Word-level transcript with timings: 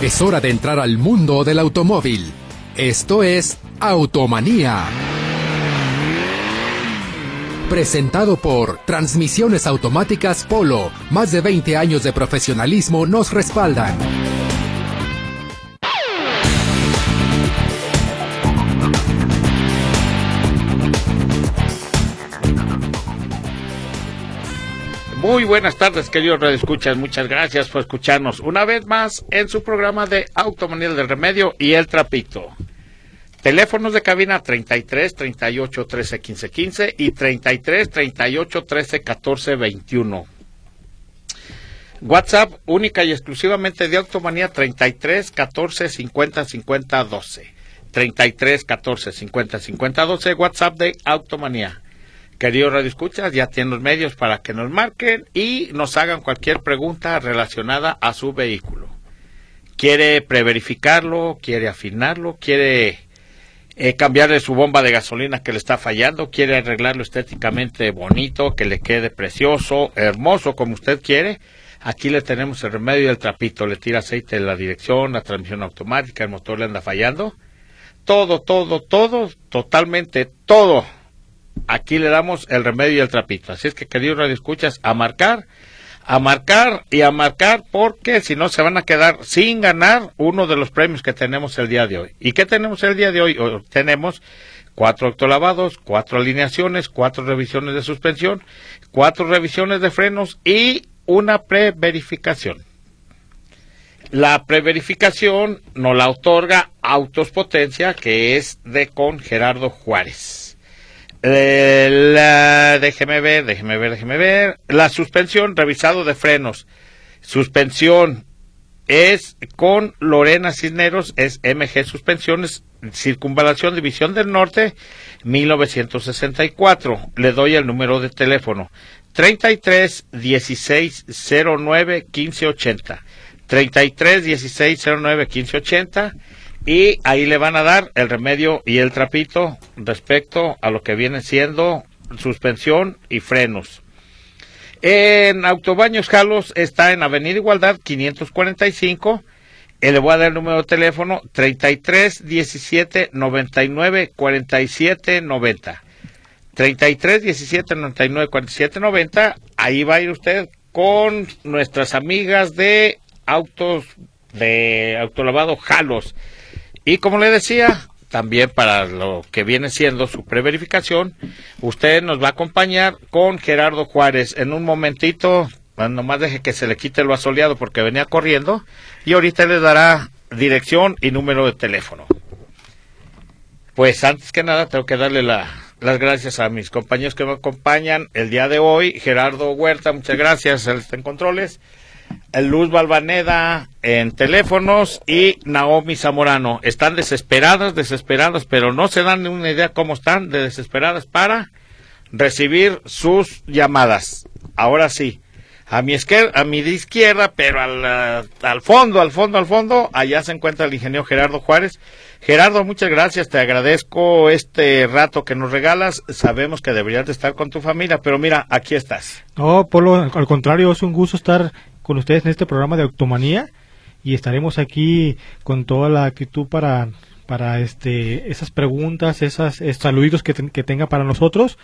Es 0.00 0.22
hora 0.22 0.40
de 0.40 0.48
entrar 0.48 0.78
al 0.78 0.96
mundo 0.96 1.42
del 1.42 1.58
automóvil. 1.58 2.32
Esto 2.76 3.24
es 3.24 3.58
Automanía. 3.80 4.84
Presentado 7.68 8.36
por 8.36 8.78
Transmisiones 8.86 9.66
Automáticas 9.66 10.46
Polo. 10.48 10.92
Más 11.10 11.32
de 11.32 11.40
20 11.40 11.76
años 11.76 12.04
de 12.04 12.12
profesionalismo 12.12 13.06
nos 13.06 13.32
respaldan. 13.32 13.96
Buenas 25.48 25.76
tardes, 25.76 26.10
queridos 26.10 26.42
escuchas. 26.52 26.98
Muchas 26.98 27.26
gracias 27.26 27.70
por 27.70 27.80
escucharnos 27.80 28.38
una 28.38 28.66
vez 28.66 28.84
más 28.84 29.24
en 29.30 29.48
su 29.48 29.62
programa 29.62 30.04
de 30.04 30.26
Automanía 30.34 30.90
del 30.90 31.08
Remedio 31.08 31.54
y 31.58 31.72
El 31.72 31.86
Trapito. 31.86 32.54
Teléfonos 33.42 33.94
de 33.94 34.02
cabina 34.02 34.42
33 34.42 35.14
38 35.14 35.86
13 35.86 36.20
15 36.20 36.50
15 36.50 36.94
y 36.98 37.12
33 37.12 37.88
38 37.88 38.64
13 38.64 39.00
14 39.00 39.56
21. 39.56 40.26
WhatsApp 42.02 42.52
única 42.66 43.02
y 43.04 43.12
exclusivamente 43.12 43.88
de 43.88 43.96
Automanía 43.96 44.48
33 44.48 45.30
14 45.30 45.88
50 45.88 46.44
50 46.44 47.04
12. 47.04 47.54
33 47.90 48.64
14 48.64 49.12
50 49.12 49.58
50 49.60 50.04
12 50.04 50.34
WhatsApp 50.34 50.76
de 50.76 50.92
Automanía. 51.06 51.80
Queridos 52.38 52.72
Radio 52.72 52.86
Escuchas, 52.86 53.32
ya 53.32 53.48
tienen 53.48 53.70
los 53.70 53.80
medios 53.80 54.14
para 54.14 54.42
que 54.42 54.54
nos 54.54 54.70
marquen 54.70 55.24
y 55.34 55.70
nos 55.72 55.96
hagan 55.96 56.20
cualquier 56.20 56.60
pregunta 56.60 57.18
relacionada 57.18 57.98
a 58.00 58.12
su 58.12 58.32
vehículo. 58.32 58.88
¿Quiere 59.76 60.22
preverificarlo? 60.22 61.38
¿Quiere 61.42 61.66
afinarlo? 61.66 62.38
¿Quiere 62.40 63.00
eh, 63.74 63.96
cambiarle 63.96 64.38
su 64.38 64.54
bomba 64.54 64.82
de 64.82 64.92
gasolina 64.92 65.42
que 65.42 65.50
le 65.50 65.58
está 65.58 65.78
fallando? 65.78 66.30
¿Quiere 66.30 66.58
arreglarlo 66.58 67.02
estéticamente 67.02 67.90
bonito, 67.90 68.54
que 68.54 68.66
le 68.66 68.78
quede 68.78 69.10
precioso, 69.10 69.90
hermoso 69.96 70.54
como 70.54 70.74
usted 70.74 71.02
quiere? 71.02 71.40
Aquí 71.80 72.08
le 72.08 72.22
tenemos 72.22 72.62
el 72.62 72.70
remedio 72.70 73.06
y 73.06 73.08
el 73.08 73.18
trapito. 73.18 73.66
Le 73.66 73.76
tira 73.78 73.98
aceite 73.98 74.36
en 74.36 74.46
la 74.46 74.54
dirección, 74.54 75.12
la 75.12 75.22
transmisión 75.22 75.64
automática, 75.64 76.22
el 76.22 76.30
motor 76.30 76.60
le 76.60 76.66
anda 76.66 76.82
fallando. 76.82 77.34
Todo, 78.04 78.42
todo, 78.42 78.80
todo, 78.80 79.28
totalmente 79.48 80.30
todo 80.46 80.86
aquí 81.68 81.98
le 81.98 82.08
damos 82.08 82.46
el 82.50 82.64
remedio 82.64 82.96
y 82.96 83.00
el 83.00 83.08
trapito. 83.08 83.52
Así 83.52 83.68
es 83.68 83.74
que, 83.74 83.86
queridos 83.86 84.18
radioescuchas, 84.18 84.80
a 84.82 84.94
marcar, 84.94 85.46
a 86.04 86.18
marcar 86.18 86.84
y 86.90 87.02
a 87.02 87.10
marcar, 87.10 87.62
porque 87.70 88.20
si 88.20 88.34
no 88.34 88.48
se 88.48 88.62
van 88.62 88.76
a 88.76 88.82
quedar 88.82 89.18
sin 89.22 89.60
ganar 89.60 90.10
uno 90.16 90.46
de 90.46 90.56
los 90.56 90.70
premios 90.70 91.02
que 91.02 91.12
tenemos 91.12 91.58
el 91.58 91.68
día 91.68 91.86
de 91.86 91.98
hoy. 91.98 92.10
¿Y 92.18 92.32
qué 92.32 92.46
tenemos 92.46 92.82
el 92.82 92.96
día 92.96 93.12
de 93.12 93.20
hoy? 93.20 93.38
tenemos 93.68 94.22
cuatro 94.74 95.08
octolavados, 95.08 95.78
cuatro 95.78 96.18
alineaciones, 96.18 96.88
cuatro 96.88 97.24
revisiones 97.24 97.74
de 97.74 97.82
suspensión, 97.82 98.42
cuatro 98.90 99.26
revisiones 99.26 99.80
de 99.80 99.90
frenos 99.90 100.38
y 100.44 100.88
una 101.04 101.42
preverificación. 101.42 102.64
La 104.10 104.46
preverificación 104.46 105.60
nos 105.74 105.94
la 105.94 106.08
otorga 106.08 106.70
Autos 106.80 107.30
Potencia, 107.30 107.92
que 107.92 108.38
es 108.38 108.58
de 108.64 108.86
con 108.86 109.18
Gerardo 109.18 109.68
Juárez. 109.68 110.47
Eh, 111.22 111.88
la, 112.14 112.78
déjeme 112.78 113.20
ver, 113.20 113.44
déjeme 113.44 113.76
ver, 113.76 113.90
déjeme 113.90 114.16
ver. 114.16 114.60
La 114.68 114.88
suspensión, 114.88 115.56
revisado 115.56 116.04
de 116.04 116.14
frenos. 116.14 116.66
Suspensión 117.20 118.24
es 118.86 119.36
con 119.56 119.94
Lorena 119.98 120.52
Cisneros, 120.52 121.12
es 121.16 121.40
MG 121.42 121.84
Suspensiones, 121.84 122.62
Circunvalación 122.92 123.74
División 123.74 124.14
del 124.14 124.30
Norte, 124.30 124.74
1964. 125.24 127.10
Le 127.16 127.32
doy 127.32 127.56
el 127.56 127.66
número 127.66 128.00
de 128.00 128.10
teléfono. 128.10 128.70
33 129.12 130.06
16 130.12 131.06
09 131.58 132.06
15 132.10 132.46
80. 132.46 133.02
33 133.46 134.24
16 134.24 134.86
09 134.86 135.26
15 135.26 135.56
80 135.56 136.12
y 136.68 137.00
ahí 137.02 137.24
le 137.24 137.38
van 137.38 137.56
a 137.56 137.62
dar 137.62 137.92
el 137.94 138.10
remedio 138.10 138.62
y 138.66 138.76
el 138.76 138.92
trapito 138.92 139.56
respecto 139.76 140.58
a 140.60 140.70
lo 140.70 140.82
que 140.82 140.96
viene 140.96 141.22
siendo 141.22 141.82
suspensión 142.18 142.98
y 143.08 143.20
frenos. 143.20 143.80
En 144.82 145.46
Autobaños 145.46 146.10
Jalos 146.10 146.52
está 146.56 146.92
en 146.92 147.02
Avenida 147.02 147.38
Igualdad 147.38 147.80
545. 147.82 149.24
Eh, 149.80 149.92
le 149.92 149.98
voy 149.98 150.12
a 150.12 150.18
dar 150.18 150.28
el 150.28 150.34
número 150.34 150.58
de 150.58 150.64
teléfono 150.64 151.22
33 151.32 152.26
17 152.26 153.10
99 153.14 154.12
47 154.14 155.22
90. 155.22 155.82
33 156.52 157.22
17 157.22 157.76
99 157.76 158.28
47 158.28 158.78
90. 158.78 159.36
Ahí 159.56 159.84
va 159.84 159.94
a 159.94 160.00
ir 160.02 160.10
usted 160.10 160.50
con 160.72 161.28
nuestras 161.44 161.94
amigas 161.94 162.56
de 162.56 162.98
autos 163.24 163.86
de 164.34 164.98
autolavado 165.00 165.56
Jalos. 165.56 166.14
Y 166.88 166.96
como 166.96 167.18
le 167.18 167.30
decía, 167.30 167.86
también 168.08 168.48
para 168.48 168.86
lo 168.86 169.22
que 169.30 169.44
viene 169.44 169.68
siendo 169.68 170.06
su 170.06 170.24
preverificación, 170.24 171.14
usted 171.60 172.02
nos 172.02 172.18
va 172.18 172.28
a 172.28 172.30
acompañar 172.30 172.96
con 173.10 173.38
Gerardo 173.38 173.84
Juárez 173.84 174.34
en 174.38 174.54
un 174.54 174.64
momentito, 174.64 175.50
nomás 175.76 176.18
deje 176.18 176.40
que 176.40 176.54
se 176.54 176.66
le 176.66 176.78
quite 176.78 177.04
lo 177.04 177.12
asoleado 177.12 177.56
porque 177.56 177.82
venía 177.82 178.06
corriendo, 178.06 178.64
y 179.04 179.12
ahorita 179.12 179.44
le 179.44 179.60
dará 179.60 180.08
dirección 180.30 180.96
y 181.02 181.10
número 181.10 181.44
de 181.44 181.52
teléfono. 181.52 182.06
Pues 183.74 184.02
antes 184.02 184.32
que 184.32 184.42
nada 184.42 184.64
tengo 184.64 184.86
que 184.86 184.96
darle 184.96 185.22
las 185.22 185.98
gracias 185.98 186.40
a 186.40 186.48
mis 186.48 186.70
compañeros 186.70 187.14
que 187.14 187.26
me 187.26 187.32
acompañan 187.32 188.08
el 188.14 188.30
día 188.30 188.48
de 188.48 188.60
hoy. 188.60 188.98
Gerardo 188.98 189.50
Huerta, 189.52 189.92
muchas 189.92 190.16
gracias, 190.16 190.66
él 190.66 190.78
está 190.78 190.96
en 190.96 191.02
controles. 191.02 191.60
Luz 192.40 192.70
Balvaneda 192.70 193.68
en 193.82 194.12
teléfonos 194.12 195.00
y 195.06 195.38
Naomi 195.44 195.96
Zamorano. 195.96 196.60
Están 196.62 196.94
desesperadas, 196.94 197.74
desesperadas, 197.74 198.44
pero 198.44 198.72
no 198.72 198.88
se 198.88 199.02
dan 199.02 199.22
ni 199.22 199.28
una 199.28 199.50
idea 199.50 199.70
cómo 199.70 199.94
están 199.94 200.28
de 200.30 200.42
desesperadas 200.42 201.06
para 201.06 201.50
recibir 202.12 202.80
sus 202.84 203.44
llamadas. 203.46 204.28
Ahora 204.56 204.88
sí, 204.88 205.20
a 205.70 205.82
mi, 205.82 205.94
izquierda, 205.94 206.32
a 206.34 206.44
mi 206.44 206.58
izquierda, 206.58 207.32
pero 207.34 207.60
al, 207.60 207.84
al 207.84 208.62
fondo, 208.62 209.00
al 209.00 209.10
fondo, 209.10 209.36
al 209.36 209.46
fondo, 209.46 209.90
allá 209.92 210.22
se 210.22 210.32
encuentra 210.32 210.66
el 210.66 210.74
ingeniero 210.74 211.04
Gerardo 211.04 211.40
Juárez. 211.40 211.78
Gerardo, 212.20 212.64
muchas 212.64 212.88
gracias, 212.88 213.28
te 213.28 213.38
agradezco 213.38 214.30
este 214.30 214.86
rato 214.86 215.24
que 215.24 215.34
nos 215.34 215.52
regalas. 215.52 216.02
Sabemos 216.08 216.62
que 216.62 216.72
deberías 216.72 217.06
de 217.06 217.12
estar 217.12 217.34
con 217.34 217.50
tu 217.50 217.60
familia, 217.60 218.00
pero 218.00 218.18
mira, 218.18 218.46
aquí 218.48 218.74
estás. 218.74 219.24
No, 219.36 219.66
Polo, 219.68 219.94
al 219.96 220.26
contrario, 220.26 220.72
es 220.72 220.82
un 220.82 220.92
gusto 220.92 221.16
estar 221.16 221.52
con 221.88 221.96
ustedes 221.96 222.26
en 222.26 222.30
este 222.30 222.44
programa 222.44 222.76
de 222.76 222.82
Automanía 222.82 223.48
y 224.04 224.12
estaremos 224.12 224.58
aquí 224.58 225.16
con 225.42 225.64
toda 225.64 225.88
la 225.88 226.04
actitud 226.04 226.46
para 226.46 226.88
para 227.26 227.60
este 227.60 228.30
esas 228.30 228.50
preguntas, 228.50 229.22
esas, 229.22 229.62
saluditos 229.78 230.22
que, 230.22 230.34
que 230.34 230.62
tenga 230.62 230.86
para 230.86 231.04
nosotros 231.04 231.56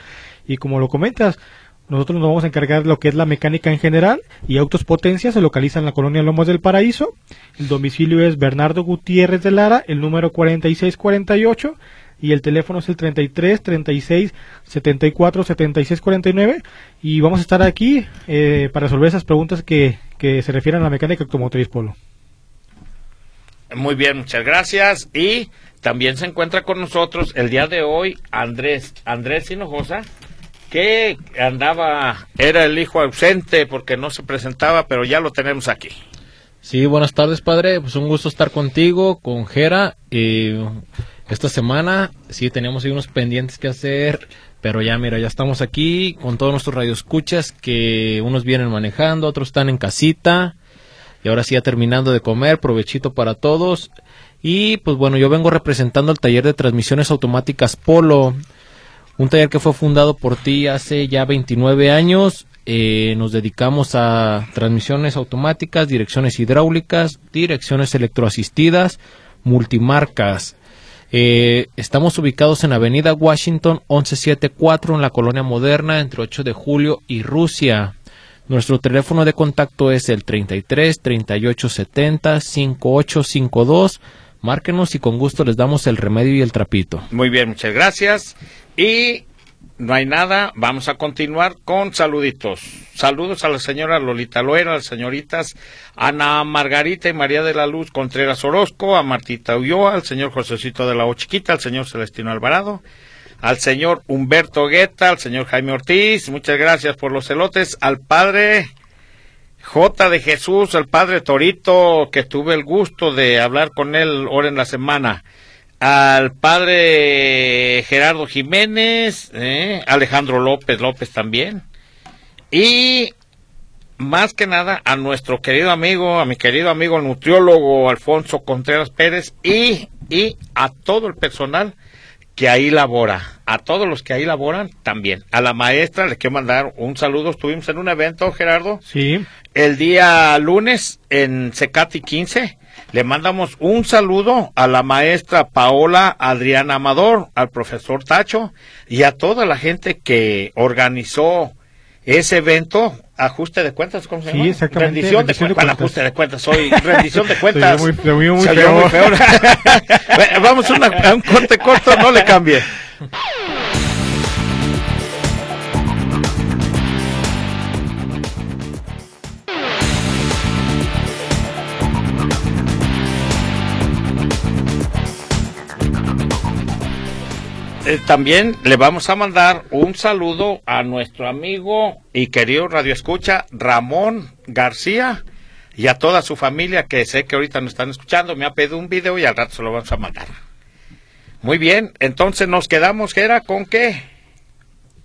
y 0.49 0.57
como 0.57 0.81
lo 0.81 0.89
comentas, 0.89 1.39
nosotros 1.91 2.19
nos 2.19 2.29
vamos 2.29 2.45
a 2.45 2.47
encargar 2.47 2.85
de 2.85 2.89
lo 2.89 2.99
que 2.99 3.09
es 3.09 3.15
la 3.15 3.27
mecánica 3.27 3.71
en 3.71 3.79
general 3.79 4.23
y 4.49 4.57
Autos 4.57 4.85
Potencia 4.85 5.31
se 5.31 5.43
localiza 5.43 5.79
en 5.79 5.85
la 5.85 5.93
colonia 5.93 6.23
Lomas 6.23 6.47
del 6.47 6.61
Paraíso. 6.61 7.13
El 7.59 7.69
domicilio 7.69 8.27
es 8.27 8.39
Bernardo 8.39 8.83
Gutiérrez 8.83 9.43
de 9.43 9.51
Lara, 9.51 9.85
el 9.87 10.01
número 10.01 10.33
4648 10.33 11.75
y 12.25 12.33
el 12.33 12.41
teléfono 12.41 12.79
es 12.79 12.89
el 12.89 12.97
33 12.97 13.63
36 13.63 14.33
74 14.63 15.45
76 15.45 16.01
49 16.01 16.63
y 17.03 17.21
vamos 17.21 17.39
a 17.39 17.43
estar 17.43 17.63
aquí 17.63 18.07
eh, 18.27 18.71
para 18.73 18.87
resolver 18.87 19.09
esas 19.09 19.25
preguntas 19.25 19.63
que, 19.63 19.99
que 20.17 20.41
se 20.41 20.51
refieren 20.51 20.81
a 20.81 20.85
la 20.85 20.91
mecánica 20.91 21.25
automotriz 21.25 21.69
Polo. 21.69 21.95
Muy 23.75 23.95
bien, 23.95 24.17
muchas 24.17 24.43
gracias 24.43 25.11
y 25.13 25.51
también 25.83 26.17
se 26.17 26.25
encuentra 26.25 26.63
con 26.63 26.81
nosotros 26.81 27.35
el 27.37 27.51
día 27.51 27.67
de 27.67 27.83
hoy 27.83 28.17
Andrés 28.31 28.95
Andrés 29.05 29.51
Hinojosa 29.51 30.01
que 30.71 31.19
andaba 31.39 32.29
era 32.39 32.65
el 32.65 32.79
hijo 32.79 33.03
ausente 33.03 33.67
porque 33.67 33.99
no 33.99 34.09
se 34.09 34.23
presentaba, 34.23 34.87
pero 34.87 35.05
ya 35.05 35.21
lo 35.21 35.31
tenemos 35.31 35.69
aquí. 35.69 35.91
Sí, 36.63 36.87
buenas 36.87 37.13
tardes, 37.13 37.43
padre. 37.43 37.79
Pues 37.83 37.95
un 37.95 38.09
gusto 38.09 38.31
estar 38.31 38.51
contigo, 38.51 39.21
con 39.21 39.45
Jera. 39.45 39.99
Y 40.11 40.55
esta 41.29 41.49
semana 41.49 42.11
sí 42.29 42.51
teníamos 42.51 42.85
ahí 42.85 42.91
unos 42.91 43.07
pendientes 43.09 43.59
que 43.59 43.69
hacer, 43.69 44.29
pero 44.61 44.83
ya 44.83 44.99
mira, 44.99 45.19
ya 45.19 45.27
estamos 45.27 45.63
aquí 45.63 46.17
con 46.21 46.39
todos 46.39 46.53
nuestros 46.53 46.75
radioescuchas 46.75 47.53
que 47.53 48.23
unos 48.25 48.45
vienen 48.45 48.69
manejando, 48.69 49.27
otros 49.27 49.49
están 49.49 49.69
en 49.69 49.79
casita 49.79 50.57
y 51.23 51.29
ahora 51.29 51.45
sí 51.45 51.55
ya 51.55 51.63
terminando 51.63 52.13
de 52.13 52.21
comer, 52.21 52.61
provechito 52.61 53.15
para 53.15 53.35
todos. 53.35 53.91
Y 54.43 54.77
pues 54.79 54.97
bueno, 54.97 55.17
yo 55.17 55.31
vengo 55.31 55.49
representando 55.51 56.13
el 56.13 56.19
taller 56.19 56.45
de 56.45 56.53
transmisiones 56.53 57.11
automáticas 57.11 57.77
Polo, 57.77 58.35
un 59.17 59.29
taller 59.29 59.49
que 59.49 59.61
fue 59.61 59.73
fundado 59.73 60.15
por 60.15 60.37
ti 60.37 60.67
hace 60.67 61.09
ya 61.09 61.25
29 61.25 61.91
años 61.91 62.47
eh, 62.67 63.15
nos 63.19 63.33
dedicamos 63.33 63.95
a 63.95 64.49
transmisiones 64.55 65.17
automáticas, 65.17 65.87
direcciones 65.87 66.41
hidráulicas, 66.41 67.21
direcciones 67.31 67.95
electroasistidas, 67.95 68.99
multimarcas. 69.43 70.57
Eh, 71.13 71.69
estamos 71.77 72.19
ubicados 72.19 72.65
en 72.65 72.73
Avenida 72.73 73.13
Washington 73.13 73.83
1174 73.89 74.95
en 74.95 75.03
la 75.03 75.11
colonia 75.11 75.43
moderna 75.43 76.01
entre 76.01 76.23
8 76.23 76.43
de 76.43 76.53
julio 76.53 77.03
y 77.07 77.23
Rusia. 77.23 77.95
Nuestro 78.49 78.79
teléfono 78.79 79.25
de 79.25 79.33
contacto 79.33 79.91
es 79.91 80.09
el 80.09 80.25
33 80.25 81.01
38 81.01 81.69
70 81.69 82.41
5852. 82.41 84.01
Márquenos 84.43 84.95
y 84.95 84.99
con 84.99 85.19
gusto 85.19 85.45
les 85.45 85.57
damos 85.57 85.87
el 85.87 85.97
remedio 85.97 86.35
y 86.35 86.43
el 86.43 86.53
trapito. 86.53 87.03
Muy 87.11 87.31
bien, 87.31 87.49
muchas 87.49 87.73
gracias. 87.73 88.37
Y 88.77 89.25
no 89.77 89.93
hay 89.93 90.07
nada, 90.07 90.53
vamos 90.55 90.89
a 90.89 90.95
continuar 90.95 91.57
con 91.65 91.95
saluditos. 91.95 92.61
Saludos 92.95 93.45
a 93.45 93.49
la 93.49 93.59
señora 93.59 93.99
Lolita 93.99 94.43
Loera, 94.43 94.71
a 94.71 94.75
las 94.77 94.85
señoritas 94.85 95.57
Ana 95.97 96.45
Margarita 96.45 97.09
y 97.09 97.13
María 97.13 97.43
de 97.43 97.55
la 97.55 97.67
Luz 97.67 97.91
Contreras 97.91 98.45
Orozco, 98.45 98.97
a 98.97 99.03
Martita 99.03 99.57
Ulloa, 99.57 99.95
al 99.95 100.05
señor 100.05 100.31
Josecito 100.31 100.89
de 100.89 100.95
la 100.95 101.07
O 101.07 101.15
Chiquita, 101.15 101.53
al 101.53 101.61
señor 101.61 101.89
Celestino 101.89 102.31
Alvarado, 102.31 102.83
al 103.41 103.59
señor 103.59 104.03
Humberto 104.07 104.69
Guetta, 104.69 105.11
al 105.11 105.19
señor 105.19 105.47
Jaime 105.47 105.73
Ortiz, 105.73 106.29
muchas 106.29 106.57
gracias 106.57 106.97
por 106.97 107.11
los 107.11 107.27
celotes, 107.27 107.77
al 107.81 107.99
padre 107.99 108.71
J 109.61 110.09
de 110.09 110.21
Jesús, 110.21 110.77
al 110.77 110.87
padre 110.87 111.21
Torito, 111.21 112.11
que 112.13 112.23
tuve 112.23 112.55
el 112.55 112.63
gusto 112.63 113.13
de 113.13 113.41
hablar 113.41 113.71
con 113.71 113.97
él 113.97 114.29
ahora 114.31 114.49
en 114.49 114.57
la 114.57 114.67
semana, 114.67 115.25
al 115.85 116.33
padre 116.33 117.85
Gerardo 117.87 118.27
Jiménez, 118.27 119.31
¿eh? 119.35 119.83
Alejandro 119.87 120.41
López 120.41 120.81
López 120.81 121.11
también, 121.11 121.63
y 122.51 123.13
más 123.99 124.33
que 124.33 124.47
nada 124.47 124.81
a 124.87 124.97
nuestro 124.97 125.43
querido 125.43 125.71
amigo, 125.71 126.21
a 126.21 126.25
mi 126.25 126.37
querido 126.37 126.71
amigo 126.71 126.97
el 126.97 127.05
nutriólogo 127.05 127.91
Alfonso 127.91 128.45
Contreras 128.45 128.89
Pérez 128.89 129.35
y, 129.43 129.91
y 130.09 130.39
a 130.55 130.71
todo 130.71 131.07
el 131.07 131.17
personal 131.17 131.75
que 132.35 132.49
ahí 132.49 132.71
labora, 132.71 133.41
a 133.45 133.59
todos 133.59 133.87
los 133.87 134.03
que 134.03 134.15
ahí 134.15 134.25
laboran 134.25 134.71
también. 134.85 135.25
A 135.33 135.43
la 135.43 135.53
maestra 135.53 136.07
le 136.07 136.17
quiero 136.17 136.33
mandar 136.33 136.73
un 136.79 136.97
saludo. 136.97 137.29
Estuvimos 137.29 137.69
en 137.69 137.77
un 137.77 137.91
evento, 137.91 138.33
Gerardo, 138.33 138.81
Sí, 138.83 139.23
el 139.53 139.77
día 139.77 140.39
lunes 140.39 140.99
en 141.11 141.53
Secati 141.53 142.01
15. 142.01 142.57
Le 142.93 143.05
mandamos 143.05 143.57
un 143.59 143.85
saludo 143.85 144.53
a 144.55 144.67
la 144.67 144.83
maestra 144.83 145.49
Paola 145.49 146.15
Adriana 146.19 146.75
Amador, 146.77 147.29
al 147.35 147.51
profesor 147.51 148.05
Tacho 148.05 148.53
y 148.89 149.03
a 149.03 149.13
toda 149.13 149.47
la 149.47 149.57
gente 149.57 149.99
que 149.99 150.53
organizó 150.55 151.53
ese 152.05 152.37
evento. 152.39 152.95
Ajuste 153.17 153.63
de 153.63 153.73
cuentas, 153.73 154.09
¿cómo 154.09 154.23
se 154.23 154.33
Sí, 154.33 154.39
llama? 154.39 154.51
exactamente, 154.51 154.87
Rendición, 155.01 155.21
rendición 155.21 155.49
de, 155.49 155.51
de 155.51 155.55
cuentas. 155.55 155.79
Ajuste 155.79 156.03
de 156.03 156.13
cuentas, 156.13 156.43
soy 156.43 156.71
rendición 156.71 157.29
de 157.29 157.35
cuentas. 157.41 157.81
Se 157.81 158.11
oyó 158.11 158.35
muy- 158.35 158.43
muy. 158.45 158.47
Bueno, 160.17 160.41
Vamos 160.41 160.71
a, 160.71 160.75
una- 160.75 160.87
a 161.11 161.15
un 161.15 161.21
corte 161.21 161.59
corto, 161.59 161.97
no 161.97 162.11
le 162.13 162.25
cambie. 162.25 162.61
Eh, 177.87 178.01
también 178.07 178.57
le 178.65 178.77
vamos 178.77 179.11
a 179.11 179.15
mandar 179.15 179.65
un 179.71 179.95
saludo 179.95 180.63
a 180.65 180.83
nuestro 180.83 181.29
amigo 181.29 181.99
y 182.15 182.29
querido 182.29 182.67
Radio 182.67 182.95
Escucha, 182.95 183.45
Ramón 183.51 184.31
García, 184.47 185.23
y 185.77 185.89
a 185.89 185.99
toda 185.99 186.23
su 186.23 186.35
familia 186.35 186.85
que 186.85 187.05
sé 187.05 187.25
que 187.25 187.35
ahorita 187.35 187.61
nos 187.61 187.73
están 187.73 187.91
escuchando. 187.91 188.37
Me 188.37 188.47
ha 188.47 188.55
pedido 188.55 188.79
un 188.79 188.89
video 188.89 189.19
y 189.19 189.27
al 189.27 189.37
rato 189.37 189.57
se 189.57 189.63
lo 189.63 189.71
vamos 189.71 189.93
a 189.93 189.99
mandar. 189.99 190.29
Muy 191.43 191.59
bien, 191.59 191.93
entonces 191.99 192.49
nos 192.49 192.69
quedamos, 192.69 193.13
Gera, 193.13 193.43
¿con 193.43 193.67
qué? 193.67 194.14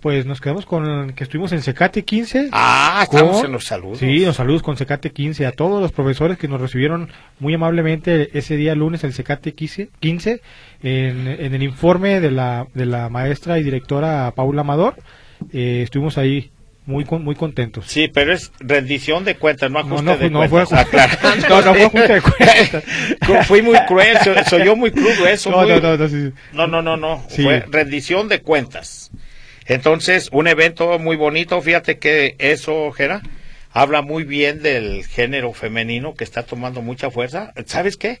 Pues 0.00 0.24
nos 0.26 0.40
quedamos 0.40 0.66
con 0.66 1.12
que 1.12 1.24
estuvimos 1.24 1.52
en 1.52 1.62
Secate 1.62 2.04
15. 2.04 2.48
Ah, 2.52 3.00
estamos 3.04 3.36
con- 3.38 3.46
en 3.46 3.52
los 3.52 3.64
saludos. 3.64 3.98
Sí, 3.98 4.24
los 4.24 4.36
saludos 4.36 4.62
con 4.62 4.76
Secate 4.76 5.10
15 5.12 5.46
a 5.46 5.52
todos 5.52 5.80
los 5.82 5.92
profesores 5.92 6.38
que 6.38 6.48
nos 6.48 6.60
recibieron 6.60 7.10
muy 7.38 7.54
amablemente 7.54 8.30
ese 8.38 8.56
día 8.56 8.74
lunes 8.74 9.04
el 9.04 9.12
Secate 9.12 9.52
15, 9.52 9.90
15 10.00 10.40
en, 10.82 11.26
en 11.28 11.54
el 11.54 11.62
informe 11.62 12.20
de 12.20 12.30
la, 12.30 12.66
de 12.74 12.86
la 12.86 13.08
maestra 13.08 13.58
y 13.58 13.62
directora 13.62 14.32
Paula 14.34 14.62
Amador. 14.62 14.96
eh, 15.52 15.80
estuvimos 15.84 16.18
ahí 16.18 16.50
muy 16.86 17.04
con- 17.04 17.22
muy 17.22 17.34
contentos. 17.34 17.84
Sí, 17.86 18.08
pero 18.12 18.32
es 18.32 18.50
rendición 18.58 19.24
de 19.24 19.36
cuentas, 19.36 19.70
no 19.70 19.80
No, 19.82 19.86
ajuste 19.96 20.04
no, 20.04 20.16
de 20.16 20.30
no 20.30 20.38
fue 20.48 20.64
cuentas. 20.66 20.78
Ah, 20.80 20.90
claro. 20.90 21.12
no, 21.48 21.62
no 21.62 21.74
fue 21.74 21.84
ajuste 21.84 22.14
de 22.14 22.22
cuentas. 23.28 23.46
Fui 23.46 23.62
muy 23.62 23.78
cruel, 23.86 24.16
so- 24.24 24.34
soy 24.48 24.64
yo 24.64 24.74
muy 24.76 24.90
crudo 24.90 25.26
eso. 25.28 25.50
No, 25.50 25.58
muy- 25.60 25.68
no, 25.68 25.80
no, 25.80 25.96
no, 25.98 26.08
sí. 26.08 26.32
No, 26.52 26.66
no, 26.66 26.82
no, 26.82 26.96
no. 26.96 27.22
Sí. 27.28 27.42
Fue 27.42 27.60
rendición 27.70 28.28
de 28.28 28.40
cuentas. 28.40 29.10
Entonces, 29.70 30.30
un 30.32 30.48
evento 30.48 30.98
muy 30.98 31.14
bonito. 31.14 31.60
Fíjate 31.62 31.98
que 31.98 32.34
eso, 32.40 32.90
Jera, 32.90 33.22
habla 33.70 34.02
muy 34.02 34.24
bien 34.24 34.62
del 34.62 35.06
género 35.06 35.52
femenino 35.52 36.14
que 36.14 36.24
está 36.24 36.42
tomando 36.42 36.82
mucha 36.82 37.08
fuerza. 37.08 37.52
¿Sabes 37.66 37.96
qué? 37.96 38.18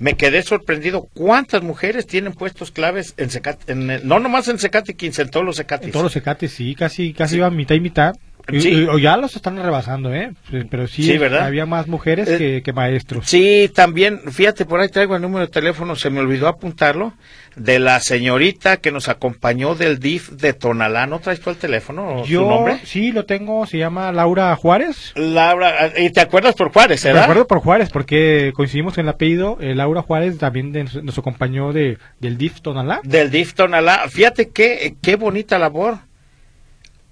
Me 0.00 0.14
quedé 0.14 0.42
sorprendido. 0.42 1.08
¿Cuántas 1.14 1.62
mujeres 1.62 2.08
tienen 2.08 2.32
puestos 2.32 2.72
claves 2.72 3.14
en 3.16 3.30
Secate? 3.30 3.70
En 3.70 4.08
no 4.08 4.18
nomás 4.18 4.48
en 4.48 4.58
Secate 4.58 4.94
15, 4.94 5.22
en 5.22 5.30
todos 5.30 5.46
los 5.46 5.54
Secates. 5.54 5.86
En 5.86 5.92
todos 5.92 6.02
los 6.02 6.12
Secates 6.12 6.50
sí, 6.52 6.74
casi 6.74 7.12
casi 7.12 7.36
iban 7.36 7.54
mitad 7.54 7.76
y 7.76 7.80
mitad. 7.80 8.16
Sí. 8.50 8.86
ya 9.00 9.16
los 9.16 9.36
están 9.36 9.56
rebasando, 9.62 10.14
¿eh? 10.14 10.32
Pero 10.70 10.86
sí, 10.86 11.14
había 11.40 11.66
más 11.66 11.86
mujeres 11.86 12.28
Eh, 12.28 12.38
que, 12.38 12.62
que 12.62 12.72
maestros. 12.72 13.26
Sí, 13.26 13.70
también, 13.74 14.20
fíjate, 14.32 14.64
por 14.64 14.80
ahí 14.80 14.88
traigo 14.88 15.16
el 15.16 15.22
número 15.22 15.44
de 15.46 15.52
teléfono, 15.52 15.96
se 15.96 16.08
me 16.10 16.20
olvidó 16.20 16.48
apuntarlo, 16.48 17.12
de 17.56 17.78
la 17.80 17.98
señorita 18.00 18.76
que 18.76 18.92
nos 18.92 19.08
acompañó 19.08 19.74
del 19.74 19.98
DIF 19.98 20.30
de 20.30 20.52
Tonalá. 20.52 21.06
¿No 21.06 21.18
traes 21.18 21.40
tú 21.40 21.50
el 21.50 21.56
teléfono 21.56 22.24
Yo 22.24 22.42
su 22.42 22.48
nombre? 22.48 22.78
sí 22.84 23.10
lo 23.12 23.24
tengo, 23.26 23.66
se 23.66 23.78
llama 23.78 24.12
Laura 24.12 24.54
Juárez. 24.56 25.12
Laura, 25.16 25.92
¿y 25.98 26.10
te 26.10 26.20
acuerdas 26.20 26.54
por 26.54 26.72
Juárez, 26.72 27.02
Me 27.04 27.10
verdad? 27.10 27.24
acuerdo 27.24 27.46
por 27.48 27.58
Juárez 27.58 27.90
porque 27.90 28.52
coincidimos 28.54 28.96
en 28.96 29.06
el 29.06 29.08
apellido. 29.10 29.58
eh, 29.60 29.74
Laura 29.74 30.02
Juárez 30.02 30.38
también 30.38 30.72
de- 30.72 30.84
nos 31.02 31.18
acompañó 31.18 31.72
de, 31.72 31.98
del 32.20 32.38
DIF 32.38 32.60
Tonalá. 32.60 33.00
Del 33.02 33.30
DIF 33.30 33.54
Tonalá. 33.54 34.04
Fíjate 34.08 34.50
qué, 34.50 34.94
qué 35.02 35.16
bonita 35.16 35.58
labor 35.58 35.98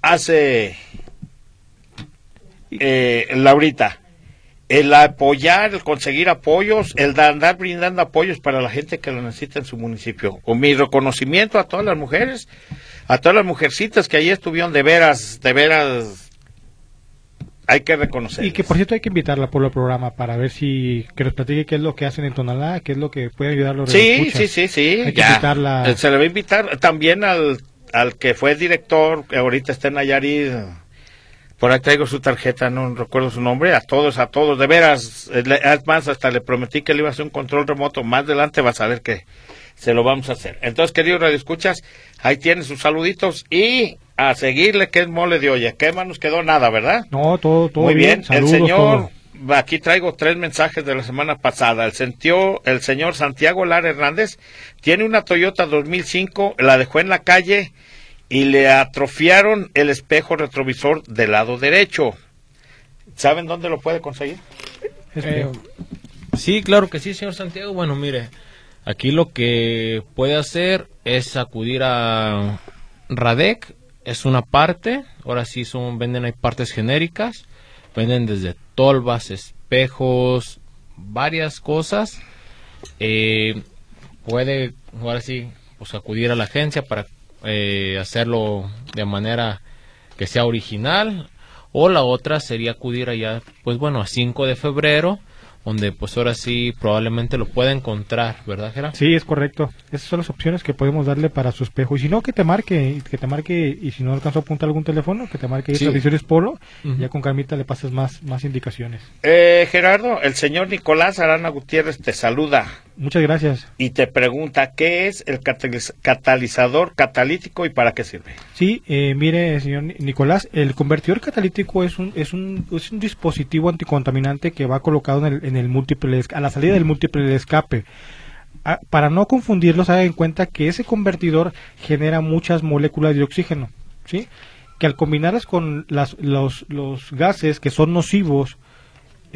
hace 0.03 0.77
eh, 2.71 3.29
Laurita. 3.35 4.01
El 4.69 4.93
apoyar, 4.95 5.75
el 5.75 5.85
conseguir 5.85 6.29
apoyos, 6.29 6.93
el 6.97 7.15
da- 7.15 7.29
andar 7.29 7.57
brindando 7.57 8.03
apoyos 8.03 8.41
para 8.41 8.61
la 8.61 8.69
gente 8.69 8.99
que 8.99 9.13
lo 9.13 9.23
necesita 9.23 9.61
en 9.61 9.65
su 9.65 9.77
municipio. 9.77 10.41
O 10.45 10.57
mi 10.57 10.75
reconocimiento 10.75 11.61
a 11.61 11.65
todas 11.69 11.87
las 11.87 11.97
mujeres, 11.97 12.49
a 13.07 13.19
todas 13.19 13.37
las 13.37 13.45
mujercitas 13.45 14.09
que 14.09 14.17
ahí 14.17 14.29
estuvieron 14.29 14.73
de 14.73 14.83
veras, 14.83 15.41
de 15.41 15.53
veras, 15.53 16.31
hay 17.69 17.81
que 17.83 17.95
reconocer. 17.95 18.45
Y 18.45 18.51
que 18.51 18.65
por 18.65 18.77
cierto 18.77 18.95
hay 18.95 19.01
que 19.01 19.09
invitarla 19.09 19.51
por 19.51 19.65
el 19.65 19.71
programa 19.71 20.15
para 20.15 20.37
ver 20.37 20.51
si 20.51 21.07
que 21.15 21.23
nos 21.23 21.35
platique 21.35 21.65
qué 21.67 21.77
es 21.77 21.81
lo 21.81 21.95
que 21.95 22.07
hacen 22.07 22.25
en 22.25 22.35
Tonalá, 22.35 22.81
qué 22.81 22.93
es 22.93 22.99
lo 22.99 23.11
que 23.13 23.31
puede 23.31 23.53
ayudar 23.53 23.71
a 23.71 23.75
los 23.79 23.91
Sí, 23.93 24.31
sí, 24.35 24.49
sí, 24.49 24.67
sí. 24.67 25.03
Hay 25.05 25.13
que 25.15 25.21
ya. 25.21 25.29
invitarla. 25.31 25.85
Eh, 25.91 25.97
Se 25.97 26.11
le 26.11 26.17
va 26.17 26.23
a 26.25 26.27
invitar 26.27 26.77
también 26.79 27.23
al, 27.23 27.59
al 27.93 28.17
que 28.17 28.35
fue 28.35 28.57
director, 28.57 29.25
que 29.29 29.37
ahorita 29.37 29.71
está 29.71 29.89
en 29.89 29.95
Nayarit. 29.95 30.53
Por 31.59 31.73
ahí 31.73 31.81
traigo 31.81 32.07
su 32.07 32.21
tarjeta, 32.21 32.69
no 32.69 32.95
recuerdo 32.95 33.31
su 33.31 33.41
nombre. 33.41 33.75
A 33.75 33.81
todos, 33.81 34.19
a 34.19 34.27
todos, 34.27 34.59
de 34.59 34.67
veras. 34.67 35.31
eh, 35.33 35.43
Es 35.65 35.87
más, 35.87 36.07
hasta 36.09 36.31
le 36.31 36.41
prometí 36.43 36.83
que 36.83 36.93
le 36.93 37.01
iba 37.01 37.09
a 37.09 37.13
hacer 37.13 37.25
un 37.25 37.31
control 37.31 37.67
remoto. 37.67 38.05
Más 38.05 38.25
adelante 38.25 38.61
vas 38.61 38.81
a 38.83 38.87
ver 38.87 39.01
que 39.01 39.25
se 39.75 39.95
lo 39.95 40.05
vamos 40.05 40.29
a 40.29 40.33
hacer. 40.35 40.59
Entonces, 40.61 40.93
queridos 40.93 41.21
Radio 41.21 41.37
Escuchas, 41.37 41.83
ahí 42.21 42.37
tienen 42.37 42.65
sus 42.65 42.81
saluditos 42.81 43.47
y 43.49 43.97
a 44.19 44.35
seguirle 44.35 44.89
que 44.89 45.01
es 45.01 45.09
mole 45.09 45.39
de 45.39 45.51
olla. 45.51 45.73
¿Qué 45.73 45.93
más 45.93 46.07
nos 46.07 46.19
quedó? 46.19 46.43
Nada, 46.43 46.69
¿verdad? 46.71 47.07
No, 47.11 47.39
todo, 47.39 47.69
todo 47.71 47.85
Muy 47.85 47.95
bien, 47.95 48.23
Saludos, 48.25 48.53
el 48.53 48.59
señor, 48.61 49.11
todo. 49.37 49.55
aquí 49.55 49.79
traigo 49.79 50.15
tres 50.15 50.37
mensajes 50.37 50.85
de 50.85 50.95
la 50.95 51.03
semana 51.03 51.39
pasada. 51.39 51.85
El, 51.87 51.93
sentió, 51.93 52.63
el 52.67 52.81
señor 52.83 53.15
Santiago 53.15 53.65
Lara 53.65 53.89
Hernández 53.91 54.39
tiene 54.83 55.05
una 55.05 55.23
Toyota 55.23 55.65
2005, 55.67 56.57
la 56.59 56.77
dejó 56.79 57.01
en 57.01 57.09
la 57.09 57.19
calle 57.21 57.73
y 58.29 58.45
le 58.45 58.69
atrofiaron 58.69 59.71
el 59.75 59.91
espejo 59.91 60.37
retrovisor 60.37 61.03
del 61.05 61.33
lado 61.33 61.59
derecho. 61.59 62.15
¿Saben 63.15 63.47
dónde 63.47 63.69
lo 63.69 63.81
puede 63.81 64.01
conseguir? 64.01 64.39
Eh, 65.15 65.47
sí, 66.37 66.63
claro 66.63 66.91
que 66.91 66.99
sí, 66.99 67.15
señor 67.15 67.35
Santiago. 67.35 67.73
Bueno, 67.73 67.95
mire, 67.95 68.29
aquí 68.85 69.11
lo 69.11 69.33
que 69.33 70.03
puede 70.15 70.37
hacer 70.37 70.89
es 71.05 71.37
acudir 71.37 71.83
a 71.83 72.61
Radec, 73.09 73.75
es 74.05 74.25
una 74.25 74.43
parte, 74.43 75.05
ahora 75.25 75.45
sí 75.45 75.65
son 75.65 75.99
venden 75.99 76.25
hay 76.25 76.33
partes 76.33 76.73
genéricas, 76.73 77.47
venden 77.95 78.27
desde 78.27 78.55
tolvas, 78.75 79.31
espejos, 79.31 80.61
varias 80.97 81.61
cosas. 81.61 82.21
Eh, 83.01 83.63
puede 84.27 84.75
ahora 85.01 85.21
sí 85.21 85.49
pues 85.79 85.95
acudir 85.95 86.31
a 86.31 86.37
la 86.37 86.45
agencia 86.45 86.83
para 86.83 87.07
eh, 87.45 87.99
hacerlo 88.01 88.71
de 88.95 89.05
manera 89.05 89.61
que 90.17 90.27
sea 90.27 90.45
original 90.45 91.29
O 91.73 91.89
la 91.91 92.03
otra 92.03 92.41
sería 92.41 92.71
acudir 92.73 93.11
allá, 93.11 93.43
pues 93.63 93.77
bueno, 93.77 94.01
a 94.01 94.07
5 94.07 94.47
de 94.47 94.57
febrero, 94.57 95.19
donde 95.63 95.93
pues 95.93 96.17
ahora 96.17 96.33
sí 96.33 96.73
probablemente 96.81 97.37
lo 97.37 97.45
pueda 97.47 97.71
encontrar, 97.73 98.37
¿verdad, 98.47 98.73
Gerard? 98.73 98.95
Sí, 98.95 99.15
es 99.15 99.25
correcto. 99.27 99.71
Esas 99.93 100.09
son 100.09 100.21
las 100.21 100.31
opciones 100.31 100.63
que 100.63 100.73
podemos 100.73 101.05
darle 101.05 101.29
para 101.29 101.53
su 101.53 101.65
espejo. 101.65 101.97
Y 101.97 101.99
si 101.99 102.09
no, 102.09 102.23
que 102.23 102.33
te 102.33 102.45
marque, 102.45 103.03
que 103.11 103.19
te 103.19 103.27
marque, 103.27 103.77
y 103.83 103.91
si 103.91 104.05
no 104.05 104.15
alcanzó 104.15 104.39
a 104.39 104.43
apuntar 104.43 104.69
algún 104.69 104.85
teléfono, 104.85 105.29
que 105.31 105.37
te 105.39 105.49
marque 105.49 105.75
Sí. 105.75 105.85
Tradiciones 105.85 106.23
Polo, 106.23 106.59
ya 106.99 107.11
con 107.11 107.21
Carmita 107.21 107.57
le 107.57 107.65
pases 107.67 107.91
más, 107.91 108.23
más 108.23 108.45
indicaciones. 108.45 109.03
Eh, 109.23 109.69
Gerardo, 109.71 110.23
el 110.23 110.35
señor 110.35 110.69
Nicolás 110.69 111.19
Arana 111.19 111.51
Gutiérrez 111.51 111.99
te 111.99 112.13
saluda 112.15 112.67
Muchas 112.99 113.21
gracias. 113.23 113.67
y 113.77 113.91
te 113.91 114.07
pregunta 114.07 114.73
qué 114.73 115.07
es 115.07 115.23
el 115.27 115.41
cataliz- 115.41 115.93
catalizador 116.01 116.95
catalítico 116.95 117.67
y 117.67 117.69
para 117.71 117.93
qué 117.93 118.05
sirve. 118.05 118.33
Sí, 118.55 118.83
eh, 118.87 119.15
mire, 119.15 119.61
señor 119.61 119.83
Ni- 119.83 119.95
Nicolás, 119.99 120.49
el 120.53 120.75
convertidor 120.75 121.21
catalítico 121.21 121.85
es 121.85 121.99
un, 121.99 122.13
es 122.17 122.33
un, 122.33 122.67
es 122.73 122.91
un 122.93 122.99
dispositivo 123.01 123.69
anticontaminante 123.69 124.53
que 124.53 124.65
va 124.67 124.81
colocado 124.81 125.27
en 125.27 125.35
el, 125.35 125.45
en 125.45 125.57
el 125.57 125.69
múltiple, 125.69 126.23
a 126.33 126.41
la 126.41 126.49
salida 126.51 126.73
del 126.75 126.87
múltiple 126.87 127.23
de 127.25 127.35
escape. 127.35 127.85
Ah, 128.65 128.81
para 128.91 129.11
no 129.11 129.27
confundirlos, 129.27 129.91
hagan 129.91 130.07
en 130.07 130.13
cuenta 130.15 130.47
que 130.47 130.69
ese 130.69 130.83
convertidor 130.83 131.53
genera 131.79 132.21
muchas 132.23 132.63
moléculas 132.63 133.15
de 133.15 133.23
oxígeno, 133.23 133.69
¿sí? 134.07 134.27
Que 134.79 134.87
al 134.87 134.97
combinarlas 134.97 135.47
con 135.47 135.85
las, 135.89 136.17
los, 136.19 136.65
los 136.69 137.13
gases 137.13 137.61
que 137.61 137.71
son 137.71 137.93
nocivos, 137.93 138.57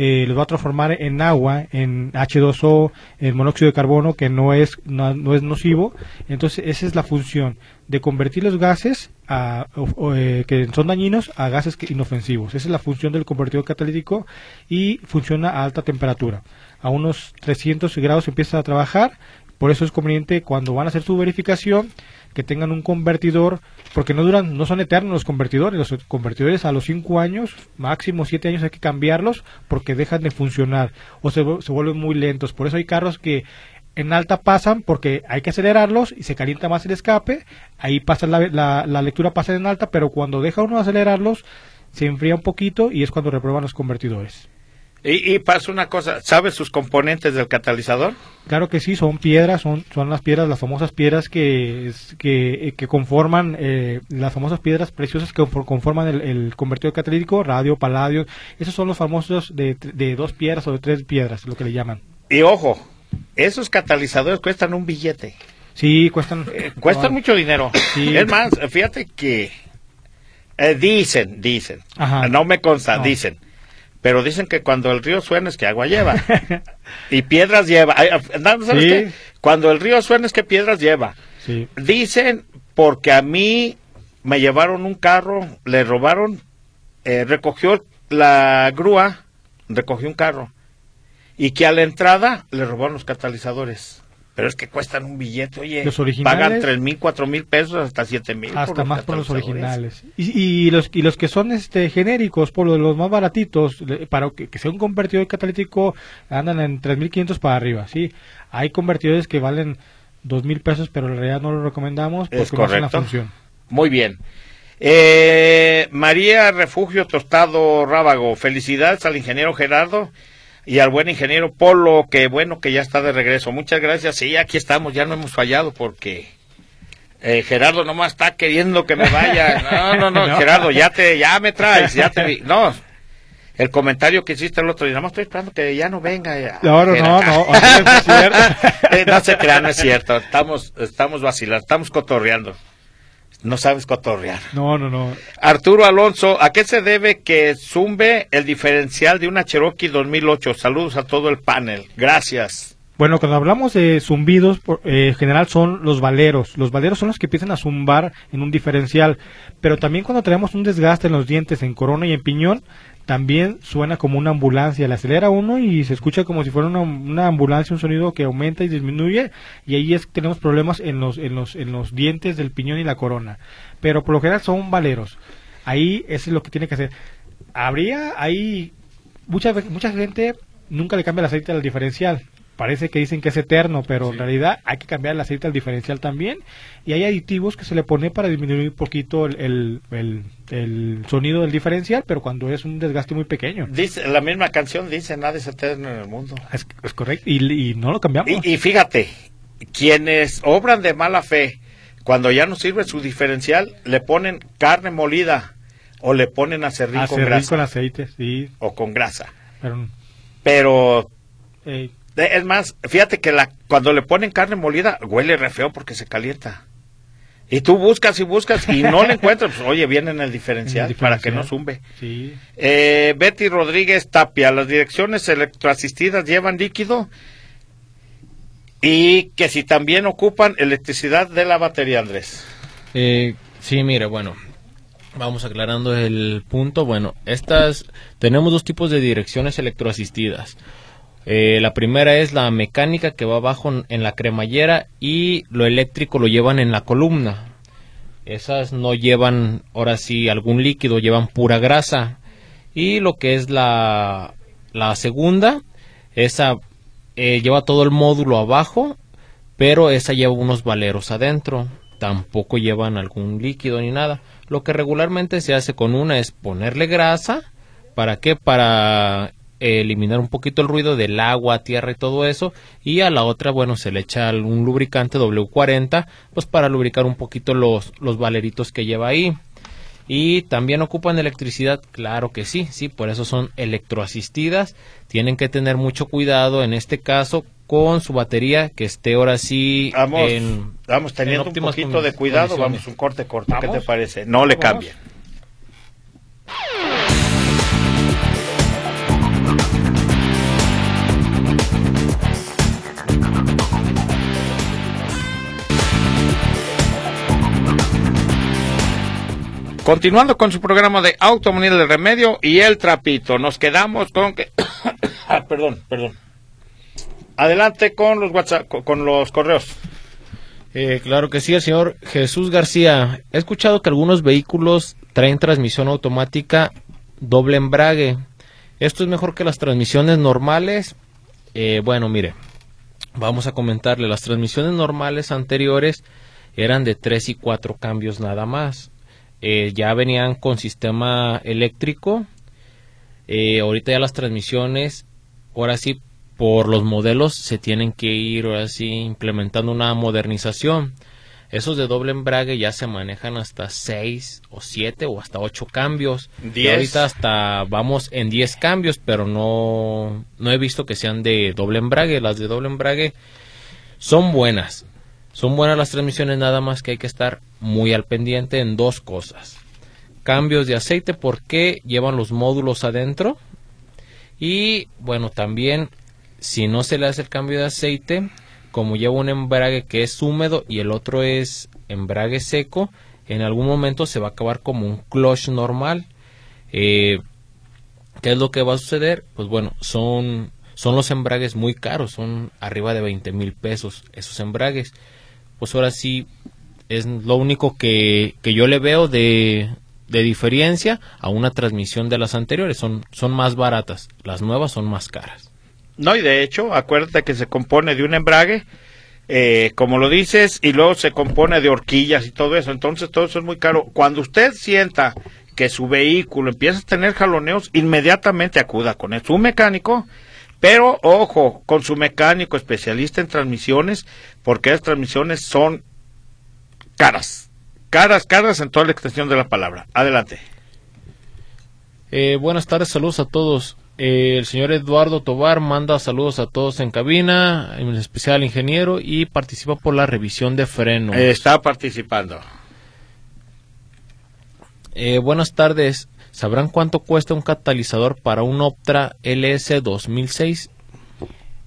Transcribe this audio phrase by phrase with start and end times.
[0.03, 4.55] eh, los va a transformar en agua, en H2O, en monóxido de carbono, que no
[4.55, 5.93] es, no, no es nocivo.
[6.27, 11.77] Entonces, esa es la función de convertir los gases eh, que son dañinos a gases
[11.77, 12.55] que- inofensivos.
[12.55, 14.27] Esa es la función del convertidor catalítico
[14.71, 16.45] y funciona a alta temperatura.
[16.81, 19.19] A unos 300 grados empieza a trabajar.
[19.59, 21.91] Por eso es conveniente cuando van a hacer su verificación
[22.43, 23.61] tengan un convertidor,
[23.95, 28.25] porque no duran, no son eternos los convertidores, los convertidores a los 5 años, máximo
[28.25, 30.93] 7 años hay que cambiarlos porque dejan de funcionar
[31.23, 32.53] o se, vu- se vuelven muy lentos.
[32.53, 33.45] Por eso hay carros que
[33.97, 37.45] en alta pasan porque hay que acelerarlos y se calienta más el escape,
[37.79, 41.45] ahí pasa la, la, la lectura pasa en alta, pero cuando deja uno acelerarlos
[41.93, 44.49] se enfría un poquito y es cuando reprueban los convertidores.
[45.03, 48.13] Y, y pasa una cosa, ¿sabes sus componentes del catalizador?
[48.49, 52.73] Claro que sí, son piedras, son, son las piedras, las famosas piedras que, que, eh,
[52.73, 57.77] que conforman, eh, las famosas piedras preciosas que confor- conforman el, el convertidor catalítico, radio,
[57.77, 58.27] paladio,
[58.59, 61.73] esos son los famosos de, de dos piedras o de tres piedras, lo que le
[61.73, 62.03] llaman.
[62.29, 62.79] Y ojo,
[63.37, 65.35] esos catalizadores cuestan un billete.
[65.73, 66.45] Sí, cuestan...
[66.53, 67.71] Eh, cuestan mucho dinero.
[67.95, 68.15] Sí.
[68.15, 69.51] Es más, fíjate que
[70.59, 72.29] eh, dicen, dicen, Ajá.
[72.29, 73.03] no me consta, No.
[73.05, 73.39] dicen,
[74.03, 76.15] pero dicen que cuando el río suena es que agua lleva
[77.11, 77.95] y piedras lleva.
[77.97, 78.09] Ay,
[78.43, 78.89] ¿sabes Sí.
[78.89, 79.13] qué?
[79.41, 81.15] Cuando el río suena es que piedras lleva.
[81.45, 83.77] Sí, Dicen porque a mí
[84.23, 86.41] me llevaron un carro, le robaron,
[87.05, 89.25] eh, recogió la grúa,
[89.69, 90.53] recogió un carro
[91.39, 94.03] y que a la entrada le robaron los catalizadores.
[94.41, 95.85] Pero es que cuestan un billete, oye.
[95.85, 98.57] Los originales- Pagan tres mil, cuatro mil pesos, hasta siete mil.
[98.57, 100.03] hasta más por los originales.
[100.17, 103.83] Y, y los y los que son este genéricos, por lo de los más baratitos,
[104.09, 105.95] para que, que sea un convertidor catalítico,
[106.29, 108.13] andan en 3.500 para arriba, ¿sí?
[108.51, 109.79] Hay convertidores que valen
[110.27, 113.31] 2.000 pesos, pero en realidad no lo recomendamos porque Es no hacen la función.
[113.69, 114.19] Muy bien.
[114.83, 120.11] Eh, María Refugio Tostado Rábago, felicidades al ingeniero Gerardo
[120.71, 123.51] y al buen ingeniero Polo, que bueno que ya está de regreso.
[123.51, 124.15] Muchas gracias.
[124.15, 126.29] Sí, aquí estamos, ya no hemos fallado porque
[127.21, 129.65] eh, Gerardo nomás está queriendo que me vaya.
[129.69, 130.39] No, no, no, No.
[130.39, 132.41] Gerardo, ya te, ya me traes, ya te vi.
[132.45, 132.73] No,
[133.57, 136.39] el comentario que hiciste el otro día, nomás estoy esperando que ya no venga.
[136.39, 136.61] ya.
[136.63, 138.39] No, no, no, no, no es cierto.
[138.93, 140.19] Eh, no se crean, no es cierto.
[140.19, 142.55] Estamos, estamos vacilando, estamos cotorreando.
[143.43, 144.39] No sabes cotorrear.
[144.53, 145.13] No, no, no.
[145.41, 150.55] Arturo Alonso, ¿a qué se debe que zumbe el diferencial de una Cherokee 2008?
[150.55, 151.85] Saludos a todo el panel.
[151.97, 152.77] Gracias.
[152.99, 156.59] Bueno, cuando hablamos de zumbidos, por- eh, en general son los valeros.
[156.59, 159.17] Los valeros son los que empiezan a zumbar en un diferencial.
[159.63, 162.63] Pero también cuando tenemos un desgaste en los dientes, en corona y en piñón,
[163.11, 164.87] también suena como una ambulancia.
[164.87, 168.23] Le acelera uno y se escucha como si fuera una, una ambulancia, un sonido que
[168.23, 169.33] aumenta y disminuye.
[169.67, 172.79] Y ahí es que tenemos problemas en los, en los, en los dientes del piñón
[172.79, 173.41] y la corona.
[173.81, 175.19] Pero por lo general son valeros.
[175.65, 176.91] Ahí eso es lo que tiene que hacer.
[177.53, 178.75] Habría ahí
[179.27, 180.37] mucha, mucha gente
[180.69, 182.23] nunca le cambia el aceite al diferencial.
[182.61, 185.53] Parece que dicen que es eterno, pero en realidad hay que cambiar el aceite al
[185.55, 186.37] diferencial también.
[186.85, 191.07] Y hay aditivos que se le pone para disminuir un poquito el, el, el- el
[191.09, 193.67] sonido del diferencial, pero cuando es un desgaste muy pequeño.
[193.71, 196.35] Dice, la misma canción dice, nada es eterno en el mundo.
[196.53, 197.25] Es, es correcto.
[197.31, 198.31] Y, y no lo cambiamos.
[198.45, 199.09] Y, y fíjate,
[199.73, 201.61] quienes obran de mala fe,
[202.05, 205.55] cuando ya no sirve su diferencial, le ponen carne molida
[206.01, 208.51] o le ponen acerrín con Acerrín grasa con aceite, sí.
[208.59, 209.33] o con grasa.
[209.63, 209.89] Pero,
[210.43, 211.11] Pero
[211.67, 215.95] Eh, Es más, fíjate que la, cuando le ponen carne molida, huele re feo porque
[215.95, 216.67] se calienta.
[217.53, 219.53] Y tú buscas y buscas y no le encuentras.
[219.55, 221.81] Pues, oye, viene en el diferencial, para que no zumbe.
[221.99, 222.35] sí.
[222.57, 227.09] Eh, Betty Rodríguez Tapia, las direcciones electroasistidas llevan líquido
[228.83, 232.45] y que si también ocupan electricidad de la batería, Andrés.
[232.95, 234.37] Eh, sí, mire, bueno,
[235.17, 236.85] vamos aclarando el punto.
[236.85, 237.85] Bueno, estas
[238.19, 240.57] tenemos dos tipos de direcciones electroasistidas.
[241.27, 246.19] Eh, la primera es la mecánica que va abajo en, la cremallera y lo eléctrico
[246.19, 247.55] lo llevan en la columna.
[248.25, 252.19] Esas no llevan, ahora sí, algún líquido, llevan pura grasa.
[252.75, 254.35] Y lo que es la,
[254.73, 255.63] la segunda,
[256.15, 256.57] esa
[257.17, 258.97] eh, lleva todo el módulo abajo,
[259.57, 261.69] pero esa lleva unos valeros adentro.
[261.99, 264.23] Tampoco llevan algún líquido ni nada.
[264.49, 267.43] Lo que regularmente se hace con una es ponerle grasa.
[267.95, 268.37] ¿Para qué?
[268.37, 272.53] Para eliminar un poquito el ruido del agua, tierra y todo eso.
[272.83, 277.15] Y a la otra, bueno, se le echa un lubricante W40, pues para lubricar un
[277.15, 279.35] poquito los, los valeritos que lleva ahí.
[280.09, 284.75] Y también ocupan electricidad, claro que sí, sí, por eso son electroasistidas.
[285.07, 289.93] Tienen que tener mucho cuidado en este caso con su batería que esté ahora sí
[289.95, 294.27] vamos, en, vamos teniendo un poquito de cuidado, vamos un corte corto, ¿qué te parece?
[294.27, 294.95] No le cambien.
[309.85, 314.53] Continuando con su programa de Automonía del Remedio y el Trapito, nos quedamos con que...
[315.29, 316.17] ah, perdón, perdón.
[317.37, 319.77] Adelante con los WhatsApp, con los correos.
[320.75, 323.23] Eh, claro que sí, el señor Jesús García.
[323.33, 326.71] He escuchado que algunos vehículos traen transmisión automática
[327.19, 328.19] doble embrague.
[328.79, 330.95] ¿Esto es mejor que las transmisiones normales?
[331.55, 332.35] Eh, bueno, mire,
[333.15, 334.09] vamos a comentarle.
[334.09, 336.05] Las transmisiones normales anteriores
[336.55, 338.91] eran de 3 y 4 cambios nada más.
[339.43, 342.27] Eh, ya venían con sistema eléctrico.
[343.27, 345.07] Eh, ahorita ya las transmisiones,
[345.55, 346.01] ahora sí,
[346.37, 350.95] por los modelos se tienen que ir ahora sí implementando una modernización.
[351.51, 356.31] Esos de doble embrague ya se manejan hasta 6 o 7 o hasta 8 cambios.
[356.55, 361.53] Y ahorita hasta vamos en 10 cambios, pero no, no he visto que sean de
[361.55, 362.21] doble embrague.
[362.21, 363.15] Las de doble embrague
[363.99, 364.87] son buenas.
[365.33, 369.01] Son buenas las transmisiones, nada más que hay que estar muy al pendiente en dos
[369.01, 369.59] cosas.
[370.23, 373.39] Cambios de aceite porque llevan los módulos adentro.
[374.39, 375.91] Y bueno, también
[376.41, 378.31] si no se le hace el cambio de aceite,
[378.71, 382.91] como lleva un embrague que es húmedo y el otro es embrague seco,
[383.29, 386.07] en algún momento se va a acabar como un clutch normal.
[386.73, 387.21] Eh,
[388.23, 389.25] ¿Qué es lo que va a suceder?
[389.35, 394.41] Pues bueno, son, son los embragues muy caros, son arriba de 20 mil pesos esos
[394.41, 394.93] embragues
[395.61, 396.27] pues ahora sí
[396.89, 399.71] es lo único que, yo le veo de,
[400.09, 402.79] de, diferencia a una transmisión de las anteriores.
[402.79, 405.53] Son, son más baratas, las nuevas son más caras.
[405.99, 408.65] No, y de hecho, acuérdate que se compone de un embrague,
[409.29, 412.73] eh, como lo dices, y luego se compone de horquillas y todo eso.
[412.73, 413.85] Entonces todo eso es muy caro.
[413.93, 415.15] Cuando usted sienta
[415.55, 420.07] que su vehículo empieza a tener jaloneos, inmediatamente acuda con su mecánico
[420.61, 424.07] pero ojo, con su mecánico especialista en transmisiones,
[424.43, 425.83] porque las transmisiones son
[426.97, 427.51] caras,
[427.89, 429.87] caras, caras en toda la extensión de la palabra.
[429.95, 430.39] Adelante.
[432.13, 433.77] Eh, buenas tardes, saludos a todos.
[433.97, 439.27] Eh, el señor Eduardo Tobar manda saludos a todos en cabina, en especial ingeniero, y
[439.27, 441.17] participa por la revisión de frenos.
[441.17, 442.41] está participando.
[444.95, 446.09] Eh, buenas tardes.
[446.31, 450.71] ¿Sabrán cuánto cuesta un catalizador para un Optra LS 2006?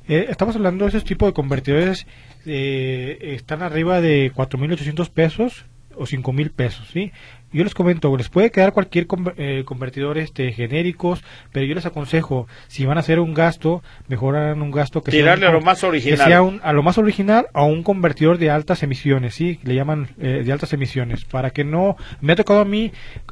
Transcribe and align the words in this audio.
Eh, 0.07 0.27
estamos 0.29 0.55
hablando 0.55 0.85
de 0.85 0.89
esos 0.89 1.03
tipos 1.03 1.29
de 1.29 1.33
convertidores, 1.33 2.07
eh, 2.45 3.17
están 3.35 3.61
arriba 3.61 4.01
de 4.01 4.33
4.800 4.33 5.09
pesos 5.09 5.65
o 5.95 6.05
5.000 6.05 6.51
pesos, 6.51 6.87
¿sí? 6.91 7.11
Yo 7.53 7.63
les 7.63 7.73
comento, 7.73 8.15
les 8.17 8.29
puede 8.29 8.51
quedar 8.51 8.73
cualquier 8.73 9.07
eh, 9.37 9.63
convertidor 9.65 10.17
este, 10.17 10.51
genéricos, 10.51 11.23
pero 11.51 11.65
yo 11.65 11.75
les 11.75 11.85
aconsejo, 11.85 12.47
si 12.67 12.85
van 12.85 12.97
a 12.97 13.01
hacer 13.01 13.19
un 13.19 13.33
gasto, 13.33 13.83
mejor 14.07 14.35
un 14.35 14.71
gasto 14.71 15.01
que 15.03 15.11
sea, 15.11 15.33
a 15.33 15.37
lo 15.37 15.61
más 15.61 15.83
original. 15.83 16.17
sea 16.17 16.39
a 16.39 16.73
lo 16.73 16.83
más 16.83 16.97
original 16.97 17.47
a 17.53 17.63
un 17.63 17.83
convertidor 17.83 18.37
de 18.37 18.49
altas 18.49 18.83
emisiones, 18.83 19.35
¿sí? 19.35 19.59
Le 19.63 19.75
llaman 19.75 20.09
de 20.17 20.51
altas 20.51 20.73
emisiones, 20.73 21.25
para 21.25 21.51
que 21.51 21.63
no... 21.63 21.95
Me 22.21 22.33
ha 22.33 22.35
tocado 22.35 22.61
a 22.61 22.65
mí, 22.65 22.91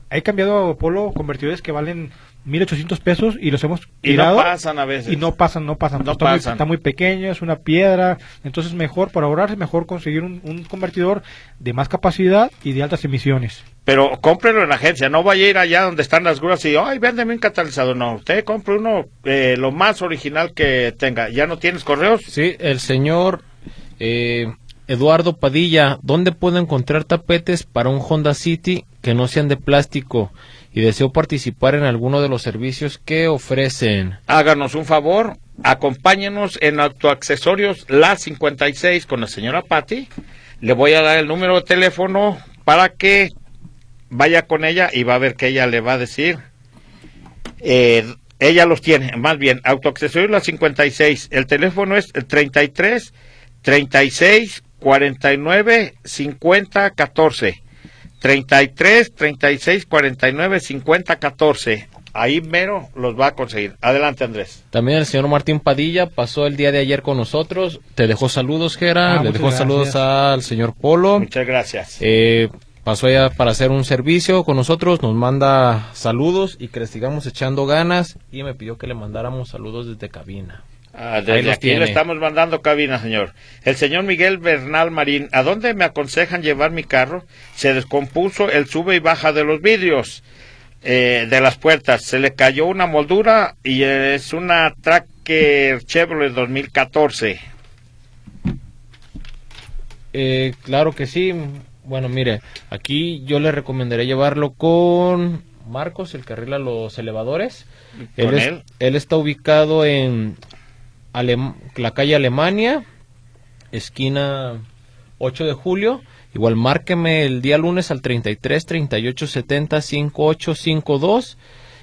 he 0.09 0.21
cambiado 0.21 0.69
a 0.69 0.77
Polo 0.77 1.11
convertidores 1.13 1.61
que 1.61 1.71
valen 1.71 2.11
1800 2.45 2.99
pesos 2.99 3.35
y 3.39 3.51
los 3.51 3.63
hemos 3.63 3.81
tirado. 4.01 4.33
Y 4.33 4.37
no 4.37 4.43
pasan 4.43 4.79
a 4.79 4.85
veces. 4.85 5.13
Y 5.13 5.15
no 5.15 5.35
pasan, 5.35 5.65
no 5.65 5.77
pasan. 5.77 6.07
está, 6.07 6.29
Muy, 6.29 6.37
está, 6.37 6.65
Muy, 6.65 6.77
pequeño, 6.77 7.31
es 7.31 7.41
una 7.41 7.57
piedra. 7.57 8.17
Entonces, 8.43 8.73
mejor, 8.73 9.11
para 9.11 9.27
ahorrarse, 9.27 9.55
mejor 9.55 9.85
conseguir 9.85 10.23
un, 10.23 10.63
convertidor 10.69 11.21
de 11.59 11.73
más 11.73 11.89
capacidad 11.89 12.51
y 12.63 12.73
de 12.73 12.83
altas 12.83 13.05
emisiones. 13.05 13.63
Pero 13.83 14.19
cómprelo 14.21 14.63
en 14.63 14.69
la 14.69 14.75
agencia, 14.75 15.09
no 15.09 15.23
vaya 15.23 15.45
a 15.45 15.49
ir 15.49 15.57
allá 15.57 15.83
donde 15.83 16.01
están 16.01 16.23
las 16.23 16.39
grúas 16.39 16.63
y, 16.65 16.75
ay, 16.75 16.99
véndeme 16.99 17.33
un 17.33 17.39
catalizador. 17.39 17.95
No, 17.95 18.15
usted 18.15 18.43
compre 18.43 18.77
uno 18.77 19.05
eh, 19.23 19.55
lo 19.57 19.71
más 19.71 20.01
original 20.01 20.53
que 20.53 20.93
tenga. 20.97 21.29
¿Ya 21.29 21.47
no 21.47 21.57
tienes 21.57 21.83
correos? 21.83 22.21
Sí, 22.27 22.55
el 22.59 22.79
señor 22.79 23.43
eh, 23.99 24.51
Eduardo 24.87 25.37
Padilla, 25.37 25.99
¿dónde 26.01 26.31
puedo 26.31 26.57
encontrar 26.57 27.03
tapetes 27.05 27.63
para 27.63 27.89
un 27.89 28.01
Honda 28.01 28.33
City 28.33 28.83
que 29.01 29.13
no 29.13 29.27
sean 29.27 29.47
de 29.47 29.57
plástico? 29.57 30.31
Y 30.73 30.81
deseo 30.81 31.11
participar 31.11 31.75
en 31.75 31.83
alguno 31.83 32.21
de 32.21 32.29
los 32.29 32.41
servicios 32.41 32.97
que 33.03 33.27
ofrecen. 33.27 34.17
Háganos 34.27 34.75
un 34.75 34.85
favor, 34.85 35.37
acompáñenos 35.63 36.57
en 36.61 36.79
Autoaccesorios 36.79 37.85
La 37.89 38.15
56 38.15 39.05
con 39.05 39.21
la 39.21 39.27
señora 39.27 39.63
Patti. 39.63 40.07
Le 40.61 40.73
voy 40.73 40.93
a 40.93 41.01
dar 41.01 41.17
el 41.17 41.27
número 41.27 41.55
de 41.55 41.63
teléfono 41.63 42.37
para 42.63 42.89
que 42.89 43.29
vaya 44.09 44.43
con 44.43 44.63
ella 44.63 44.89
y 44.93 45.03
va 45.03 45.15
a 45.15 45.19
ver 45.19 45.35
que 45.35 45.47
ella 45.47 45.67
le 45.67 45.81
va 45.81 45.93
a 45.93 45.97
decir. 45.97 46.37
Eh, 47.59 48.05
ella 48.39 48.65
los 48.65 48.81
tiene, 48.81 49.15
más 49.17 49.37
bien, 49.37 49.61
Autoaccesorios 49.63 50.31
La 50.31 50.39
56. 50.39 51.29
El 51.31 51.47
teléfono 51.47 51.97
es 51.97 52.11
el 52.13 52.25
33 52.25 53.13
36 53.61 54.63
49 54.79 55.93
50 56.03 56.89
14. 56.91 57.63
33 58.21 59.15
36 59.15 59.85
49 59.87 60.59
50 60.59 61.15
14. 61.17 61.89
Ahí 62.13 62.41
mero 62.41 62.89
los 62.95 63.19
va 63.19 63.27
a 63.27 63.31
conseguir. 63.35 63.75
Adelante, 63.81 64.23
Andrés. 64.23 64.63
También 64.69 64.99
el 64.99 65.05
señor 65.05 65.27
Martín 65.27 65.59
Padilla 65.59 66.07
pasó 66.07 66.45
el 66.45 66.55
día 66.55 66.71
de 66.71 66.77
ayer 66.79 67.01
con 67.01 67.17
nosotros. 67.17 67.79
Te 67.95 68.05
dejó 68.07 68.29
saludos, 68.29 68.77
Gera. 68.77 69.19
Ah, 69.19 69.23
Le 69.23 69.31
dejó 69.31 69.51
saludos 69.51 69.95
al 69.95 70.43
señor 70.43 70.73
Polo. 70.73 71.19
Muchas 71.19 71.47
gracias. 71.47 71.97
Eh, 71.99 72.49
pasó 72.83 73.07
allá 73.07 73.29
para 73.31 73.51
hacer 73.51 73.71
un 73.71 73.85
servicio 73.85 74.43
con 74.43 74.55
nosotros, 74.57 75.01
nos 75.01 75.15
manda 75.15 75.89
saludos 75.93 76.57
y 76.59 76.67
que 76.67 76.81
le 76.81 76.87
sigamos 76.87 77.25
echando 77.25 77.65
ganas 77.65 78.17
y 78.31 78.43
me 78.43 78.53
pidió 78.53 78.77
que 78.77 78.87
le 78.87 78.93
mandáramos 78.93 79.49
saludos 79.49 79.87
desde 79.87 80.09
cabina. 80.09 80.63
Ah, 80.93 81.21
desde 81.21 81.51
aquí 81.51 81.73
le 81.73 81.85
estamos 81.85 82.17
mandando 82.17 82.61
cabina, 82.61 82.99
señor. 82.99 83.33
El 83.63 83.75
señor 83.75 84.03
Miguel 84.03 84.37
Bernal 84.37 84.91
Marín, 84.91 85.29
¿a 85.31 85.41
dónde 85.41 85.73
me 85.73 85.85
aconsejan 85.85 86.41
llevar 86.41 86.71
mi 86.71 86.83
carro? 86.83 87.25
Se 87.55 87.73
descompuso 87.73 88.51
el 88.51 88.67
sube 88.67 88.95
y 88.95 88.99
baja 88.99 89.31
de 89.31 89.43
los 89.43 89.61
vidrios 89.61 90.23
eh, 90.83 91.27
de 91.29 91.41
las 91.41 91.57
puertas. 91.57 92.03
Se 92.03 92.19
le 92.19 92.33
cayó 92.33 92.65
una 92.65 92.87
moldura 92.87 93.55
y 93.63 93.83
es 93.83 94.33
una 94.33 94.73
Tracker 94.81 95.83
Chevrolet 95.85 96.33
2014. 96.33 97.39
Eh, 100.13 100.53
claro 100.63 100.91
que 100.91 101.05
sí. 101.07 101.33
Bueno, 101.85 102.09
mire, 102.09 102.41
aquí 102.69 103.23
yo 103.25 103.39
le 103.39 103.51
recomendaría 103.51 104.05
llevarlo 104.05 104.53
con 104.53 105.43
Marcos, 105.67 106.13
el 106.15 106.25
que 106.25 106.33
arregla 106.33 106.59
los 106.59 106.97
elevadores. 106.99 107.65
Él, 108.17 108.63
él? 108.79 108.95
está 108.95 109.15
ubicado 109.15 109.85
en 109.85 110.35
la 111.13 111.91
calle 111.91 112.15
Alemania, 112.15 112.83
esquina 113.71 114.61
8 115.17 115.45
de 115.45 115.53
julio. 115.53 116.01
Igual 116.33 116.55
márqueme 116.55 117.25
el 117.25 117.41
día 117.41 117.57
lunes 117.57 117.91
al 117.91 118.01
33 118.01 118.65
38 118.65 119.27
70 119.27 119.81
5852 119.81 121.37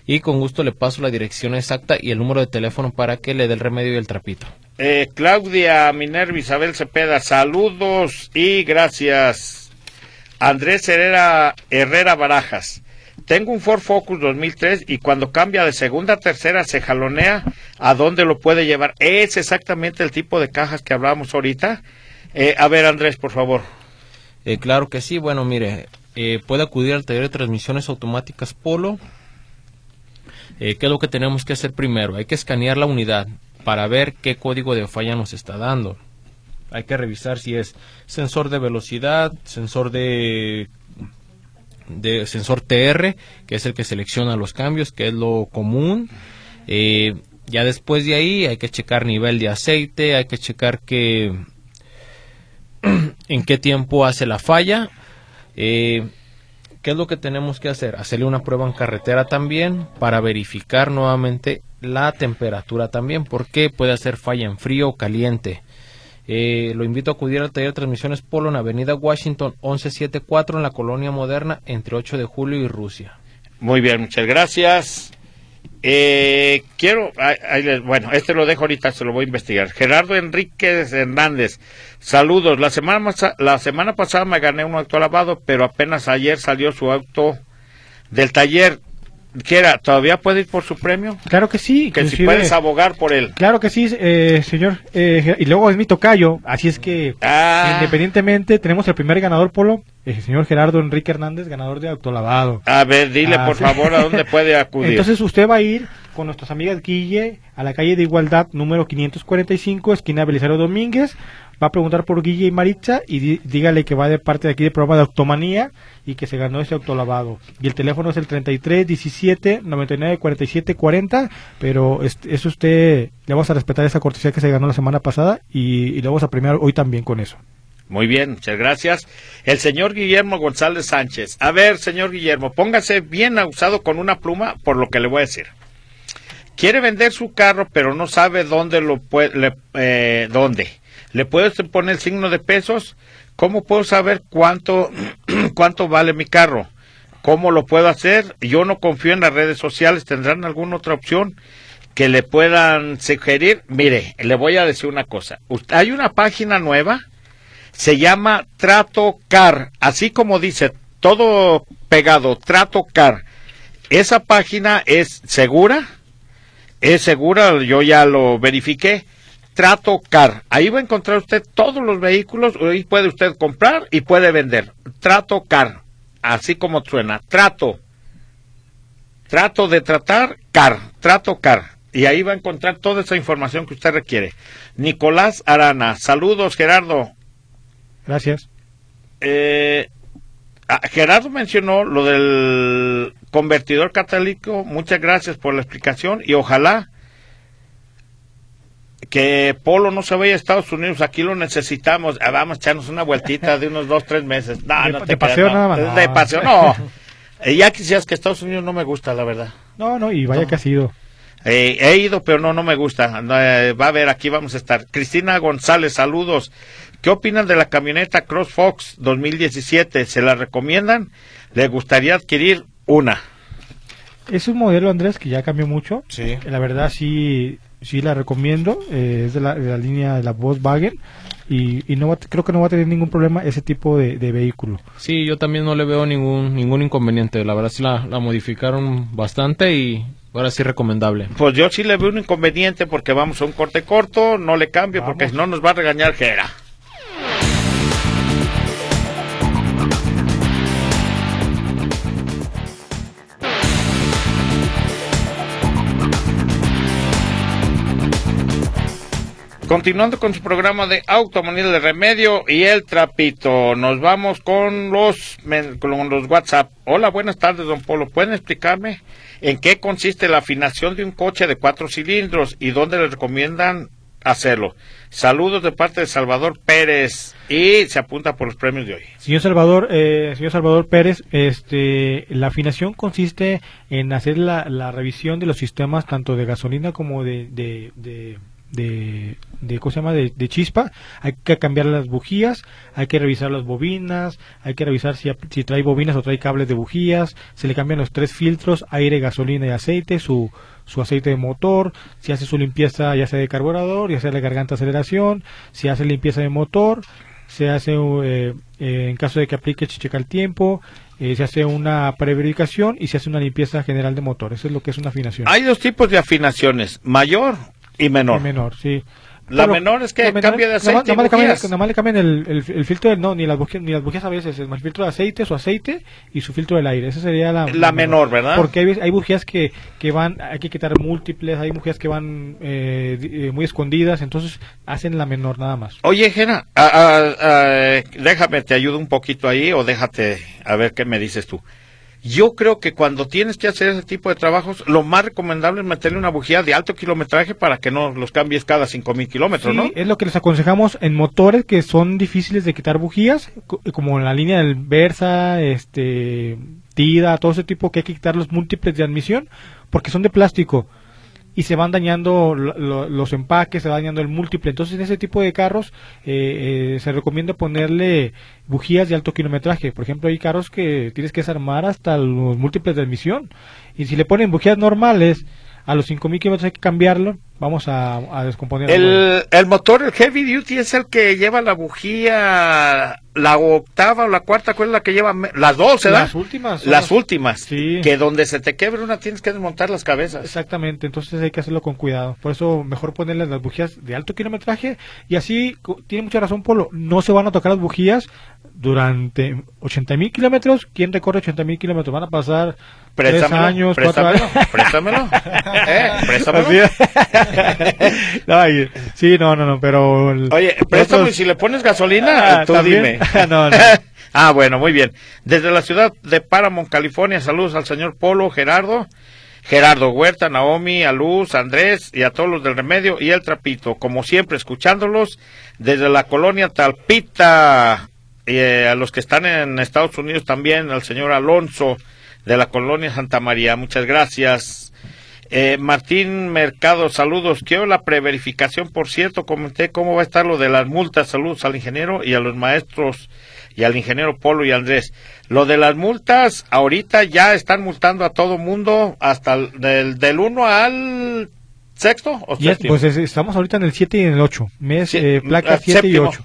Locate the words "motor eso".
314.20-314.68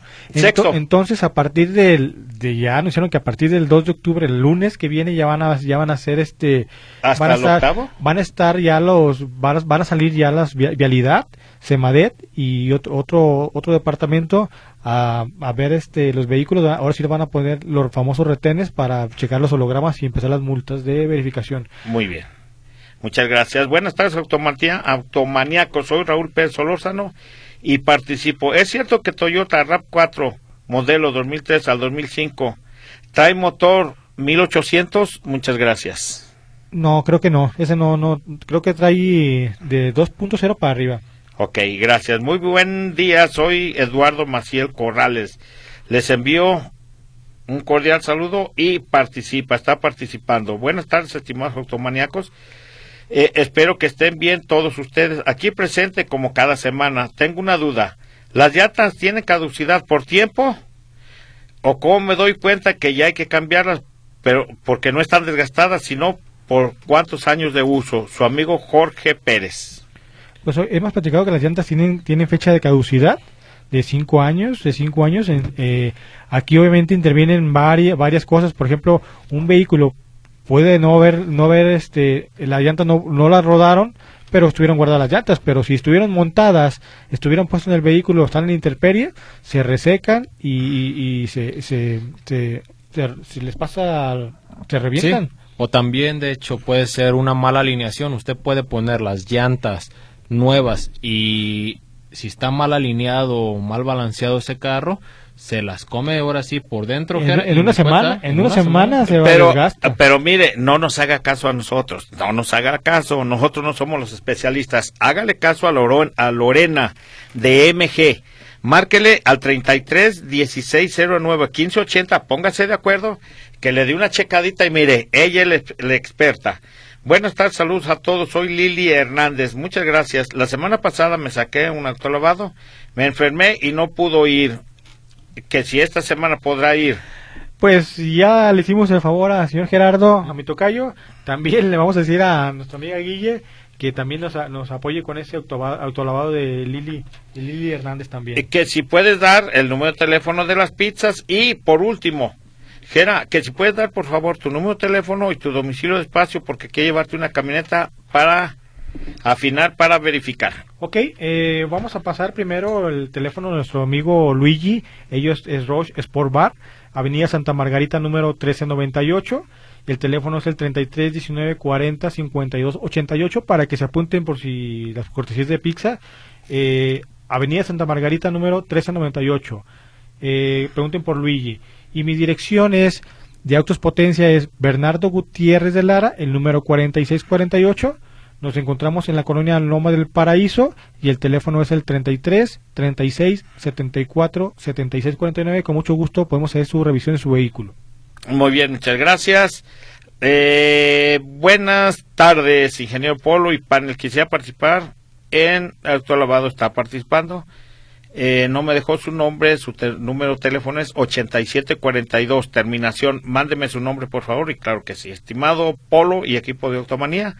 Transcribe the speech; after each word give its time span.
entonces, 0.73 1.21
a 1.21 1.35
partir 1.35 1.73
del, 1.73 2.15
de 2.39 2.57
ya 2.57 2.79
anunciaron 2.79 3.11
que 3.11 3.17
a 3.17 3.23
partir 3.23 3.51
del 3.51 3.67
2 3.67 3.85
de 3.85 3.91
octubre, 3.91 4.25
el 4.25 4.39
lunes 4.39 4.79
que 4.79 4.87
viene, 4.87 5.13
ya 5.13 5.27
van 5.27 5.43
a, 5.43 5.59
ya 5.59 5.77
van 5.77 5.91
a 5.91 5.93
hacer 5.93 6.17
este. 6.17 6.67
¿Hasta 7.03 7.23
van 7.23 7.31
a 7.31 7.35
estar, 7.35 7.55
octavo? 7.55 7.89
Van 7.99 8.17
a 8.17 8.21
estar 8.21 8.59
ya 8.59 8.79
los, 8.79 9.39
van 9.39 9.57
a, 9.57 9.59
van 9.59 9.81
a 9.81 9.85
salir 9.85 10.13
ya 10.13 10.31
las 10.31 10.55
vialidad, 10.55 11.27
Semadet 11.59 12.15
y 12.33 12.71
otro, 12.71 12.95
otro, 12.95 13.51
otro 13.53 13.73
departamento 13.73 14.49
a, 14.83 15.27
a 15.39 15.53
ver 15.53 15.71
este 15.71 16.13
los 16.13 16.25
vehículos. 16.25 16.65
Ahora 16.65 16.93
sí 16.93 17.03
le 17.03 17.09
van 17.09 17.21
a 17.21 17.27
poner 17.27 17.63
los 17.63 17.91
famosos 17.91 18.25
retenes 18.25 18.71
para 18.71 19.07
checar 19.09 19.39
los 19.39 19.53
hologramas 19.53 20.01
y 20.01 20.07
empezar 20.07 20.31
las 20.31 20.41
multas 20.41 20.83
de 20.83 21.05
verificación. 21.05 21.69
Muy 21.85 22.07
bien. 22.07 22.25
Muchas 23.03 23.27
gracias. 23.27 23.67
Buenas 23.67 23.95
tardes, 23.95 24.15
Automaníaco. 24.15 25.83
Soy 25.83 26.03
Raúl 26.05 26.31
Pérez 26.31 26.53
Solórzano 26.53 27.13
y 27.61 27.79
participo. 27.79 28.53
Es 28.53 28.69
cierto 28.69 29.01
que 29.01 29.11
Toyota 29.11 29.61
RAP4, 29.65 30.37
modelo 30.67 31.11
2003 31.11 31.67
al 31.67 31.81
2005, 31.81 32.57
trae 33.11 33.35
motor 33.35 33.95
1800. 34.15 35.19
Muchas 35.25 35.57
gracias. 35.57 36.33
No, 36.71 37.03
creo 37.03 37.19
que 37.19 37.29
no. 37.29 37.51
Ese 37.57 37.75
no, 37.75 37.97
no. 37.97 38.21
Creo 38.45 38.61
que 38.61 38.73
trae 38.73 39.53
de 39.59 39.93
2.0 39.93 40.57
para 40.57 40.71
arriba. 40.71 41.01
Ok, 41.35 41.59
gracias. 41.77 42.21
Muy 42.21 42.37
buen 42.37 42.95
día. 42.95 43.27
Soy 43.27 43.73
Eduardo 43.75 44.25
Maciel 44.25 44.71
Corrales. 44.71 45.41
Les 45.89 46.09
envío 46.09 46.71
un 47.47 47.59
cordial 47.59 48.01
saludo 48.01 48.53
y 48.55 48.79
participa, 48.79 49.55
está 49.55 49.81
participando. 49.81 50.57
Buenas 50.57 50.87
tardes, 50.87 51.13
estimados 51.13 51.57
automaníacos. 51.57 52.31
Eh, 53.09 53.31
espero 53.35 53.77
que 53.77 53.85
estén 53.85 54.17
bien 54.17 54.45
todos 54.45 54.77
ustedes. 54.77 55.21
Aquí 55.25 55.51
presente 55.51 56.05
como 56.05 56.33
cada 56.33 56.55
semana. 56.55 57.09
Tengo 57.15 57.39
una 57.39 57.57
duda. 57.57 57.97
¿Las 58.31 58.55
llantas 58.55 58.95
tienen 58.95 59.23
caducidad 59.23 59.85
por 59.85 60.05
tiempo? 60.05 60.57
¿O 61.61 61.79
cómo 61.79 61.99
me 61.99 62.15
doy 62.15 62.33
cuenta 62.33 62.73
que 62.73 62.93
ya 62.93 63.05
hay 63.05 63.13
que 63.13 63.27
cambiarlas? 63.27 63.81
Pero 64.21 64.47
porque 64.63 64.91
no 64.91 65.01
están 65.01 65.25
desgastadas, 65.25 65.83
sino 65.83 66.17
por 66.47 66.73
cuántos 66.85 67.27
años 67.27 67.53
de 67.53 67.63
uso. 67.63 68.07
Su 68.07 68.23
amigo 68.23 68.57
Jorge 68.57 69.15
Pérez. 69.15 69.85
Pues 70.43 70.57
hemos 70.69 70.91
platicado 70.91 71.23
que 71.23 71.31
las 71.31 71.41
llantas 71.41 71.67
tienen, 71.67 72.03
tienen 72.03 72.27
fecha 72.27 72.51
de 72.51 72.59
caducidad 72.59 73.19
de 73.73 73.81
cinco 73.81 74.21
años, 74.21 74.63
de 74.63 74.71
cinco 74.71 75.03
años. 75.03 75.27
Eh, 75.29 75.93
aquí 76.29 76.57
obviamente 76.57 76.93
intervienen 76.93 77.53
varias, 77.53 77.97
varias 77.97 78.25
cosas. 78.25 78.53
Por 78.53 78.67
ejemplo, 78.67 79.01
un 79.31 79.47
vehículo 79.47 79.95
puede 80.47 80.79
no 80.79 80.99
ver, 80.99 81.19
no 81.27 81.47
ver 81.47 81.67
este, 81.67 82.29
la 82.37 82.61
llanta 82.61 82.85
no, 82.85 83.03
no 83.07 83.29
la 83.29 83.41
rodaron, 83.41 83.95
pero 84.31 84.47
estuvieron 84.47 84.77
guardadas 84.77 85.01
las 85.01 85.11
llantas, 85.11 85.39
pero 85.39 85.63
si 85.63 85.75
estuvieron 85.75 86.09
montadas, 86.09 86.81
estuvieron 87.11 87.47
puestas 87.47 87.67
en 87.67 87.75
el 87.75 87.81
vehículo, 87.81 88.25
están 88.25 88.45
en 88.45 88.47
la 88.47 88.53
intemperie, 88.53 89.13
se 89.41 89.61
resecan 89.61 90.27
y, 90.39 91.21
y, 91.21 91.27
se, 91.27 91.61
se, 91.61 92.01
se, 92.25 92.63
si 93.23 93.41
les 93.41 93.55
pasa, 93.55 94.31
se 94.67 94.79
revientan. 94.79 95.29
O 95.57 95.67
también, 95.67 96.19
de 96.19 96.31
hecho, 96.31 96.57
puede 96.57 96.87
ser 96.87 97.13
una 97.13 97.35
mala 97.35 97.59
alineación. 97.59 98.13
Usted 98.13 98.35
puede 98.35 98.63
poner 98.63 99.01
las 99.01 99.31
llantas 99.31 99.91
nuevas 100.29 100.89
y 101.01 101.81
si 102.11 102.27
está 102.27 102.49
mal 102.49 102.73
alineado 102.73 103.37
o 103.37 103.59
mal 103.59 103.83
balanceado 103.83 104.39
ese 104.39 104.57
carro, 104.57 104.99
se 105.35 105.61
las 105.61 105.85
come 105.85 106.17
ahora 106.19 106.43
sí 106.43 106.59
por 106.59 106.85
dentro. 106.85 107.19
En, 107.21 107.57
una 107.59 107.73
semana, 107.73 108.19
en 108.23 108.39
una 108.39 108.49
semana 108.63 109.05
se 109.05 109.17
va 109.19 109.27
a 109.27 109.31
Pero, 109.31 109.47
pero 109.97 110.19
mire, 110.19 110.53
no 110.57 110.77
nos 110.77 110.99
haga 110.99 111.19
caso 111.19 111.49
a 111.49 111.53
nosotros, 111.53 112.07
no 112.17 112.31
nos 112.33 112.53
haga 112.53 112.77
caso, 112.79 113.23
nosotros 113.25 113.65
no 113.65 113.73
somos 113.73 113.99
los 113.99 114.13
especialistas. 114.13 114.93
Hágale 114.99 115.37
caso 115.39 115.67
a, 115.67 115.71
Loro- 115.71 116.11
a 116.15 116.31
Lorena 116.31 116.93
de 117.33 117.73
MG. 117.73 118.23
Márquele 118.61 119.21
al 119.25 119.39
33 119.39 120.23
1609 120.23 121.47
1580, 121.47 122.23
póngase 122.23 122.65
de 122.67 122.73
acuerdo, 122.73 123.19
que 123.59 123.71
le 123.73 123.85
dé 123.85 123.93
una 123.93 124.09
checadita 124.09 124.65
y 124.65 124.69
mire, 124.69 125.09
ella 125.11 125.41
es 125.41 125.47
la- 125.47 125.61
la 125.87 125.95
experta. 125.95 126.61
Buenas 127.03 127.35
tardes, 127.35 127.57
saludos 127.57 127.89
a 127.89 127.97
todos. 127.97 128.29
Soy 128.29 128.47
Lili 128.47 128.87
Hernández. 128.89 129.55
Muchas 129.55 129.83
gracias. 129.83 130.33
La 130.33 130.47
semana 130.47 130.77
pasada 130.79 131.17
me 131.17 131.31
saqué 131.31 131.69
un 131.69 131.85
autolavado, 131.85 132.53
me 132.95 133.05
enfermé 133.05 133.57
y 133.61 133.73
no 133.73 133.89
pudo 133.89 134.25
ir. 134.27 134.59
Que 135.49 135.63
si 135.63 135.81
esta 135.81 136.01
semana 136.01 136.37
podrá 136.37 136.75
ir. 136.75 136.97
Pues 137.57 137.95
ya 137.95 138.51
le 138.51 138.61
hicimos 138.61 138.91
el 138.91 138.99
favor 138.99 139.31
al 139.31 139.47
señor 139.47 139.67
Gerardo, 139.67 140.17
a 140.17 140.33
mi 140.33 140.43
tocayo. 140.43 140.93
También 141.23 141.71
le 141.71 141.77
vamos 141.77 141.95
a 141.95 142.01
decir 142.01 142.21
a 142.21 142.51
nuestra 142.51 142.77
amiga 142.77 142.97
Guille 142.97 143.43
que 143.77 143.91
también 143.91 144.21
nos, 144.21 144.35
nos 144.49 144.71
apoye 144.71 145.03
con 145.03 145.17
ese 145.17 145.35
autolavado 145.35 146.31
de 146.31 146.65
Lili, 146.65 147.03
de 147.33 147.41
Lili 147.41 147.71
Hernández 147.71 148.07
también. 148.07 148.47
Que 148.47 148.65
si 148.65 148.83
puedes 148.83 149.19
dar 149.19 149.49
el 149.53 149.69
número 149.69 149.91
de 149.91 149.97
teléfono 149.97 150.45
de 150.45 150.55
las 150.55 150.71
pizzas 150.71 151.25
y 151.27 151.55
por 151.55 151.81
último, 151.81 152.35
Gera, 152.83 153.25
que 153.25 153.43
si 153.43 153.51
puedes 153.51 153.75
dar 153.75 153.91
por 153.91 154.05
favor 154.05 154.37
tu 154.37 154.51
número 154.51 154.75
de 154.75 154.87
teléfono 154.87 155.31
y 155.31 155.35
tu 155.35 155.51
domicilio 155.51 155.97
de 155.97 156.03
espacio 156.03 156.43
porque 156.43 156.67
quiero 156.67 156.87
llevarte 156.87 157.15
una 157.15 157.29
camioneta 157.29 157.91
para 158.11 158.57
afinar, 159.23 159.75
para 159.75 159.99
verificar. 159.99 160.65
Ok, 160.79 160.97
eh, 160.97 161.67
vamos 161.69 161.95
a 161.95 162.01
pasar 162.01 162.33
primero 162.33 162.89
el 162.89 163.09
teléfono 163.09 163.49
de 163.49 163.55
nuestro 163.55 163.81
amigo 163.81 164.33
Luigi. 164.33 164.83
Ellos 165.11 165.43
es 165.47 165.67
Roche 165.67 165.93
Sport 165.97 166.31
Bar, 166.31 166.53
Avenida 166.91 167.27
Santa 167.27 167.53
Margarita 167.53 167.99
número 167.99 168.29
1398. 168.29 169.43
El 169.85 169.97
teléfono 169.97 170.37
es 170.37 170.47
el 170.47 170.55
33 170.55 171.11
19 171.11 171.55
40 171.55 172.09
52 172.09 172.79
88 172.81 173.41
para 173.45 173.65
que 173.65 173.77
se 173.77 173.83
apunten 173.83 174.23
por 174.23 174.39
si 174.39 174.93
las 174.93 175.09
cortesías 175.09 175.47
de 175.47 175.59
pizza. 175.59 175.99
Eh, 176.49 177.01
Avenida 177.27 177.63
Santa 177.63 177.85
Margarita 177.85 178.31
número 178.31 178.57
1398. 178.57 179.65
Eh, 180.21 180.69
pregunten 180.73 181.03
por 181.03 181.17
Luigi. 181.17 181.59
Y 181.93 182.03
mi 182.03 182.15
dirección 182.15 182.73
es 182.73 183.01
de 183.43 183.57
Autos 183.57 183.77
Potencia 183.77 184.29
es 184.29 184.49
Bernardo 184.57 185.09
Gutiérrez 185.09 185.73
de 185.73 185.83
Lara, 185.83 186.13
el 186.17 186.31
número 186.31 186.61
4648. 186.61 187.97
Nos 188.43 188.57
encontramos 188.57 189.07
en 189.07 189.15
la 189.15 189.23
colonia 189.23 189.57
Loma 189.61 189.91
del 189.91 190.07
Paraíso 190.07 190.75
y 191.01 191.07
el 191.07 191.17
teléfono 191.17 191.61
es 191.61 191.71
el 191.71 191.85
33 191.85 192.59
36 192.73 193.45
74 193.55 194.53
76 194.57 195.15
49. 195.15 195.63
Con 195.63 195.75
mucho 195.75 195.93
gusto 195.93 196.27
podemos 196.27 196.51
hacer 196.51 196.65
su 196.65 196.83
revisión 196.83 197.15
de 197.15 197.21
su 197.21 197.31
vehículo. 197.31 197.73
Muy 198.27 198.51
bien, 198.51 198.73
muchas 198.73 198.97
gracias. 198.97 199.63
Eh, 200.19 201.21
buenas 201.23 202.03
tardes, 202.15 202.81
ingeniero 202.81 203.15
Polo 203.15 203.53
y 203.53 203.59
panel. 203.59 203.95
Quisiera 203.95 204.27
participar 204.27 204.93
en 205.31 205.75
Autolavado, 205.81 206.47
está 206.47 206.73
participando. 206.73 207.45
Eh, 208.15 208.47
no 208.49 208.61
me 208.61 208.75
dejó 208.75 208.97
su 208.97 209.11
nombre, 209.11 209.57
su 209.57 209.73
número 209.97 210.33
de 210.33 210.39
teléfono 210.41 210.79
es 210.79 210.91
8742, 210.95 212.51
terminación. 212.51 213.21
Mándeme 213.23 213.69
su 213.69 213.79
nombre, 213.79 214.05
por 214.05 214.21
favor, 214.21 214.51
y 214.51 214.55
claro 214.55 214.83
que 214.83 214.95
sí. 214.95 215.09
Estimado 215.09 215.77
Polo 215.89 216.25
y 216.25 216.35
equipo 216.35 216.69
de 216.69 216.77
Automanía, 216.77 217.37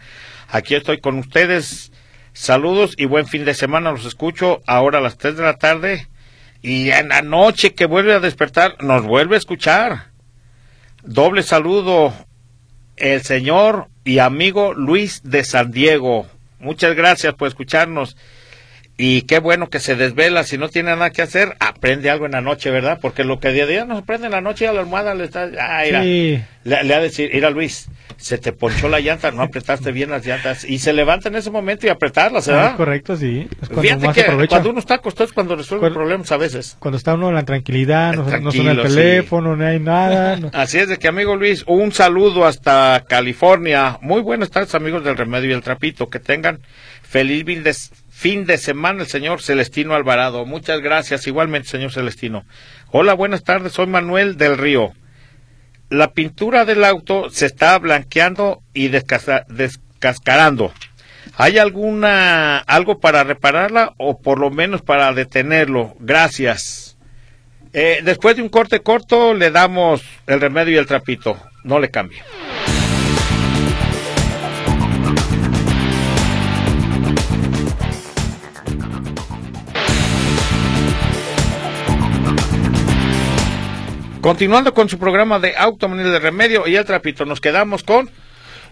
aquí 0.54 0.76
estoy 0.76 1.00
con 1.00 1.18
ustedes. 1.18 1.90
Saludos 2.32 2.94
y 2.96 3.06
buen 3.06 3.26
fin 3.26 3.44
de 3.44 3.54
semana. 3.54 3.90
Los 3.90 4.06
escucho 4.06 4.62
ahora 4.66 4.98
a 4.98 5.00
las 5.02 5.18
3 5.18 5.36
de 5.36 5.42
la 5.42 5.54
tarde. 5.54 6.06
Y 6.62 6.90
en 6.90 7.08
la 7.08 7.22
noche 7.22 7.74
que 7.74 7.86
vuelve 7.86 8.14
a 8.14 8.20
despertar, 8.20 8.82
nos 8.82 9.02
vuelve 9.02 9.34
a 9.34 9.38
escuchar. 9.38 10.12
Doble 11.02 11.42
saludo, 11.42 12.14
el 12.96 13.22
señor 13.22 13.88
y 14.04 14.20
amigo 14.20 14.74
Luis 14.74 15.22
de 15.24 15.44
San 15.44 15.72
Diego. 15.72 16.26
Muchas 16.60 16.94
gracias 16.94 17.34
por 17.34 17.48
escucharnos. 17.48 18.16
Y 18.96 19.22
qué 19.22 19.40
bueno 19.40 19.70
que 19.70 19.80
se 19.80 19.96
desvela, 19.96 20.44
si 20.44 20.56
no 20.56 20.68
tiene 20.68 20.90
nada 20.92 21.10
que 21.10 21.20
hacer, 21.20 21.56
aprende 21.58 22.10
algo 22.10 22.26
en 22.26 22.32
la 22.32 22.40
noche, 22.40 22.70
¿verdad? 22.70 23.00
Porque 23.02 23.24
lo 23.24 23.40
que 23.40 23.50
día 23.50 23.64
a 23.64 23.66
día 23.66 23.84
no 23.84 23.96
se 23.96 24.02
aprende 24.02 24.26
en 24.26 24.32
la 24.32 24.40
noche 24.40 24.68
a 24.68 24.72
la 24.72 24.82
almohada 24.82 25.14
le 25.16 25.24
está... 25.24 25.48
Ah, 25.58 25.82
mira, 25.84 26.02
Sí. 26.02 26.40
le, 26.62 26.84
le 26.84 26.94
ha 26.94 26.98
de 26.98 27.02
decir, 27.02 27.28
mira 27.34 27.50
Luis, 27.50 27.88
se 28.18 28.38
te 28.38 28.52
ponchó 28.52 28.88
la 28.88 29.00
llanta, 29.00 29.32
no 29.32 29.42
apretaste 29.42 29.90
bien 29.90 30.10
las 30.10 30.24
llantas. 30.24 30.64
Y 30.64 30.78
se 30.78 30.92
levanta 30.92 31.28
en 31.28 31.34
ese 31.34 31.50
momento 31.50 31.86
y 31.86 31.90
apretarlas, 31.90 32.46
Ah, 32.46 32.52
¿verdad? 32.52 32.76
correcto, 32.76 33.16
sí. 33.16 33.48
Es 33.60 33.66
cuando 33.68 33.82
Fíjate 33.82 34.06
más 34.06 34.14
que 34.14 34.20
aprovecha. 34.20 34.48
cuando 34.50 34.70
uno 34.70 34.78
está 34.78 34.94
acostado 34.94 35.24
es 35.24 35.32
cuando 35.32 35.56
resuelve 35.56 35.80
Cuando- 35.80 35.98
problemas 35.98 36.30
a 36.30 36.36
veces. 36.36 36.76
Cuando 36.78 36.96
está 36.96 37.14
uno 37.14 37.30
en 37.30 37.34
la 37.34 37.42
tranquilidad, 37.44 38.14
no, 38.14 38.22
no 38.38 38.52
suena 38.52 38.70
el 38.70 38.76
sí. 38.88 38.94
teléfono, 38.94 39.56
no 39.56 39.66
hay 39.66 39.80
nada. 39.80 40.36
no- 40.36 40.50
Así 40.54 40.78
es 40.78 40.88
de 40.88 40.98
que, 40.98 41.08
amigo 41.08 41.34
Luis, 41.34 41.64
un 41.66 41.90
saludo 41.90 42.46
hasta 42.46 43.02
California. 43.08 43.98
Muy 44.02 44.20
buenas 44.22 44.50
tardes, 44.52 44.72
amigos 44.76 45.02
del 45.02 45.16
Remedio 45.16 45.50
y 45.50 45.54
el 45.54 45.62
Trapito. 45.62 46.08
Que 46.08 46.20
tengan 46.20 46.60
feliz 47.02 47.44
fin 48.14 48.46
de, 48.46 48.58
semana 48.58 49.02
el 49.02 49.08
señor 49.08 49.42
Celestino 49.42 49.94
Alvarado. 49.94 50.46
Muchas 50.46 50.80
gracias, 50.80 51.26
igualmente, 51.26 51.68
señor 51.68 51.92
Celestino. 51.92 52.44
Hola, 52.90 53.12
buenas 53.12 53.42
tardes, 53.42 53.72
soy 53.72 53.88
Manuel 53.88 54.36
del 54.36 54.56
Río. 54.56 54.92
La 55.90 56.12
pintura 56.12 56.64
del 56.64 56.84
auto 56.84 57.28
se 57.28 57.46
está 57.46 57.76
blanqueando 57.78 58.62
y 58.72 58.88
descascarando. 58.88 60.72
¿Hay 61.36 61.58
alguna 61.58 62.58
algo 62.58 63.00
para 63.00 63.24
repararla 63.24 63.92
o 63.98 64.20
por 64.20 64.38
lo 64.38 64.50
menos 64.50 64.80
para 64.80 65.12
detenerlo? 65.12 65.94
Gracias. 65.98 66.96
Eh, 67.72 68.00
después 68.04 68.36
de 68.36 68.42
un 68.42 68.48
corte 68.48 68.80
corto 68.80 69.34
le 69.34 69.50
damos 69.50 70.02
el 70.28 70.40
remedio 70.40 70.74
y 70.74 70.78
el 70.78 70.86
trapito. 70.86 71.36
No 71.64 71.80
le 71.80 71.90
cambie. 71.90 72.22
Continuando 84.24 84.72
con 84.72 84.88
su 84.88 84.98
programa 84.98 85.38
de 85.38 85.54
Automanía 85.54 86.06
de 86.06 86.18
Remedio 86.18 86.66
y 86.66 86.76
el 86.76 86.86
trapito, 86.86 87.26
nos 87.26 87.42
quedamos 87.42 87.82
con... 87.82 88.08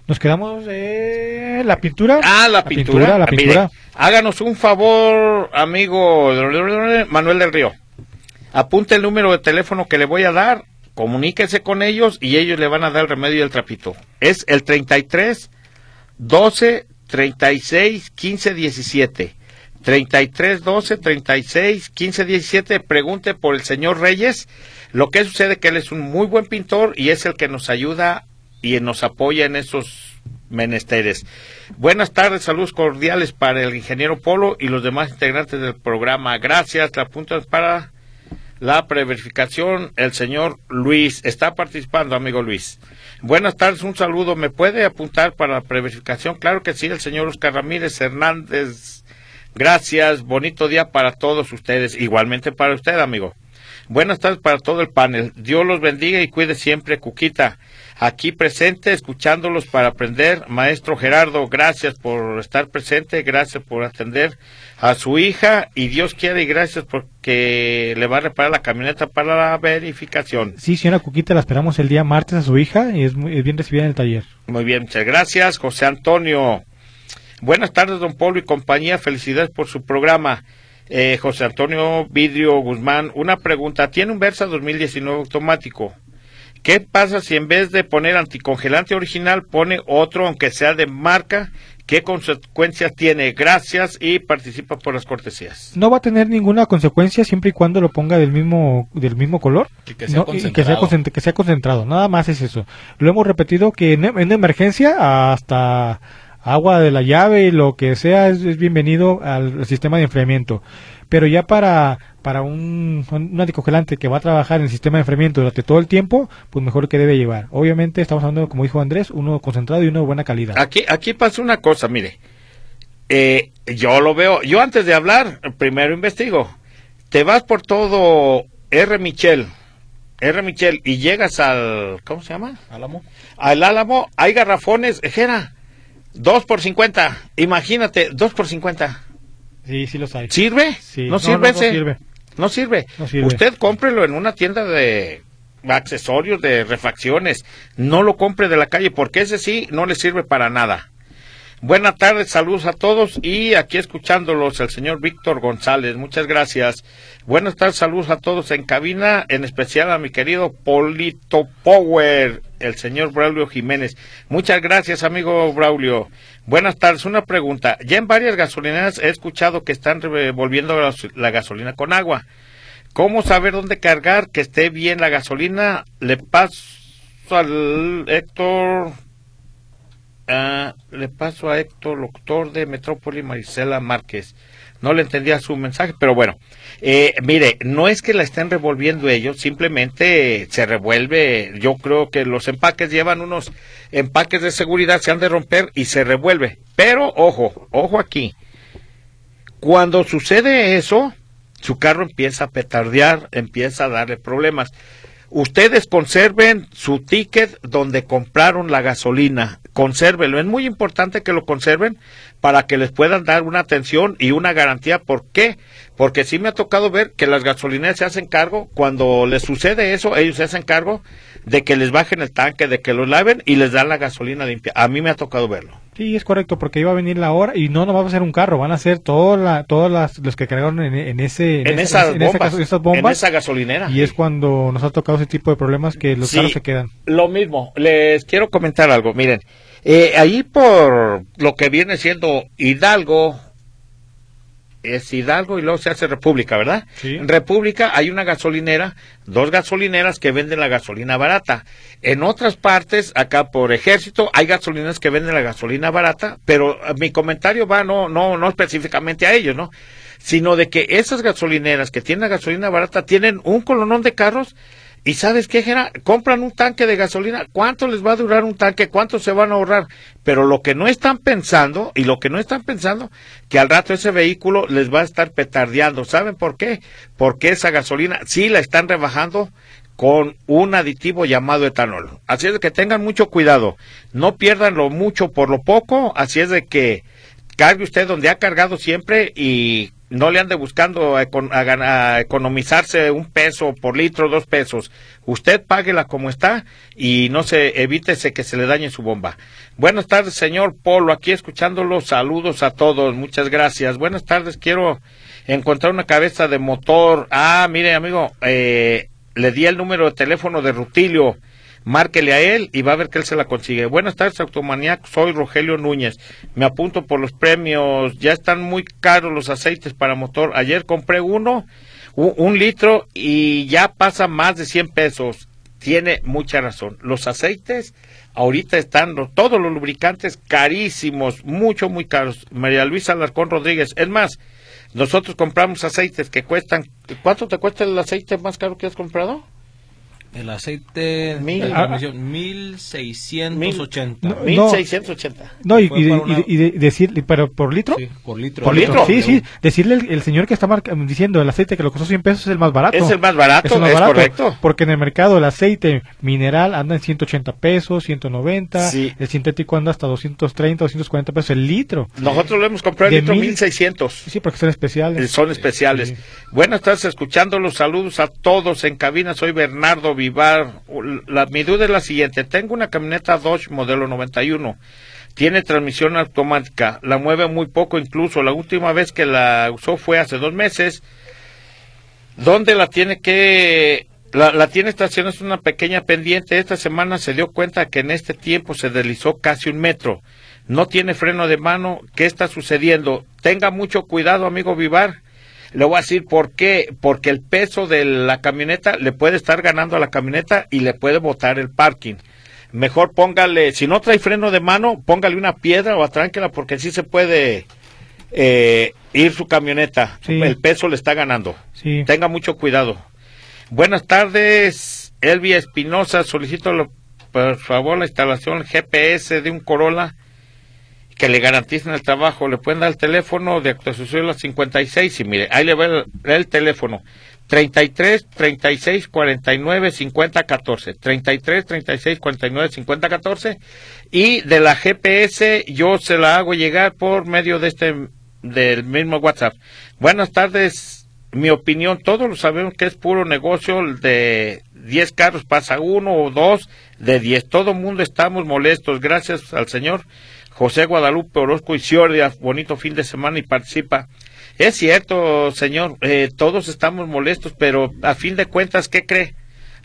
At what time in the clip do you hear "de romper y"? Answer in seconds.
195.20-195.84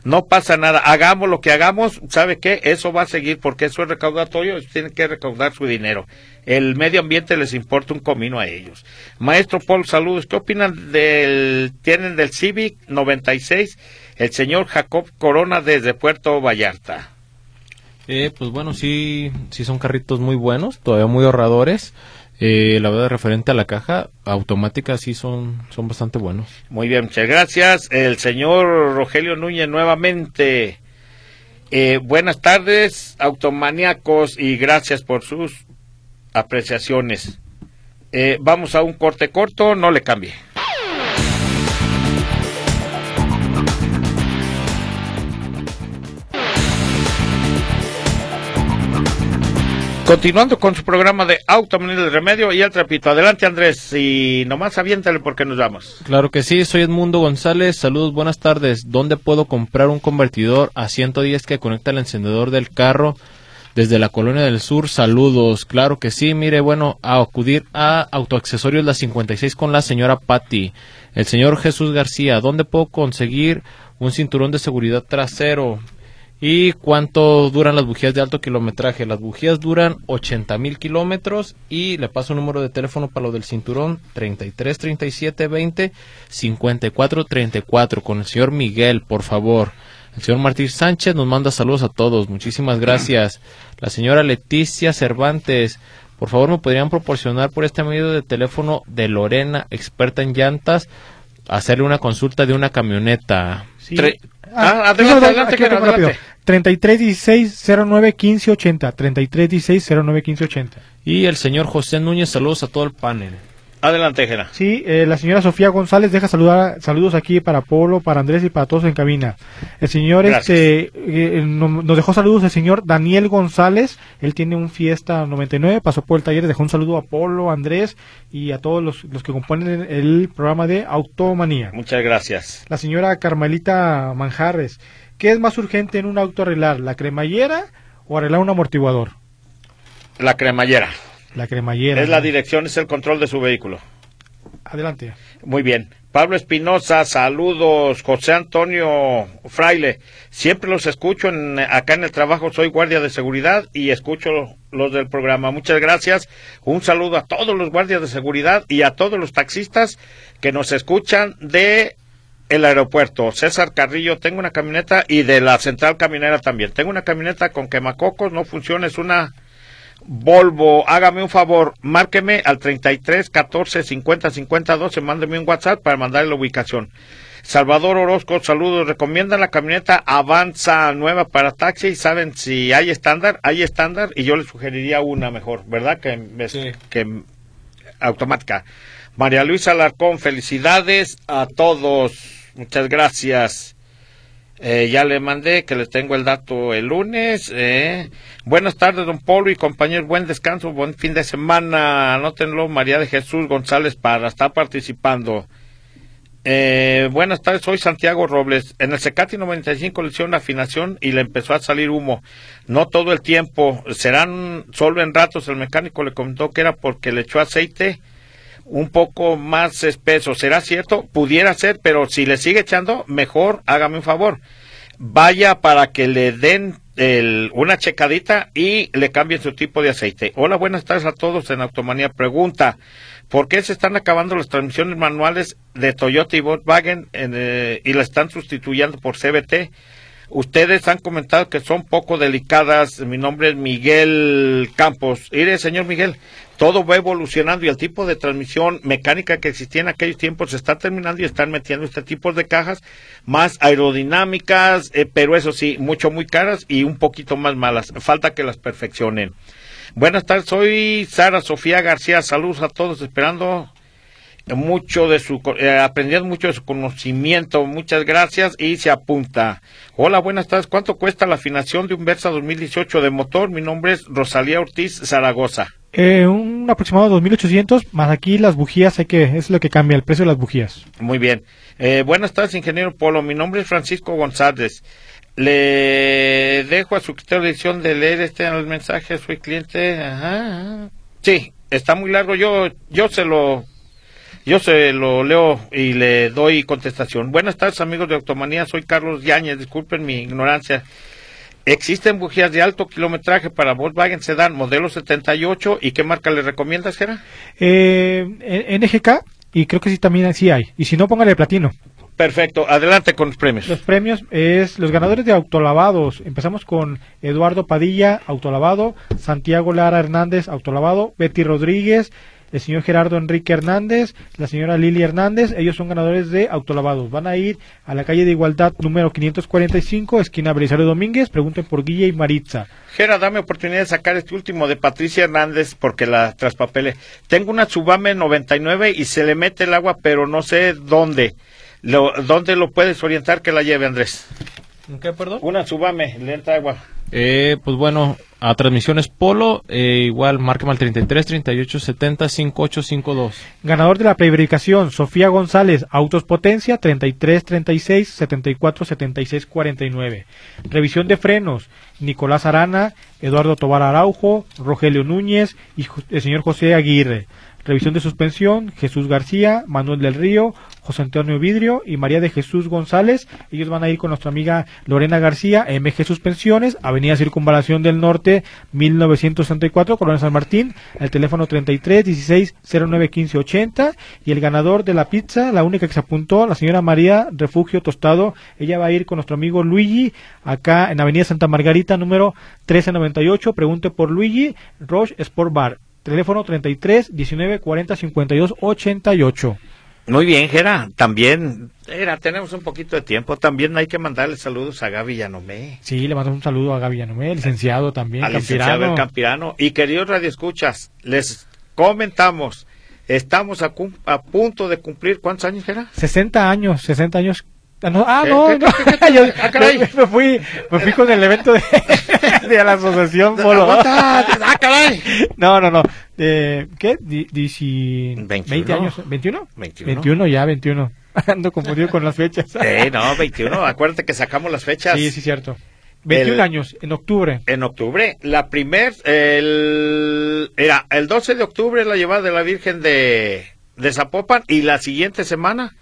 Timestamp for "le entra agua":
346.19-346.77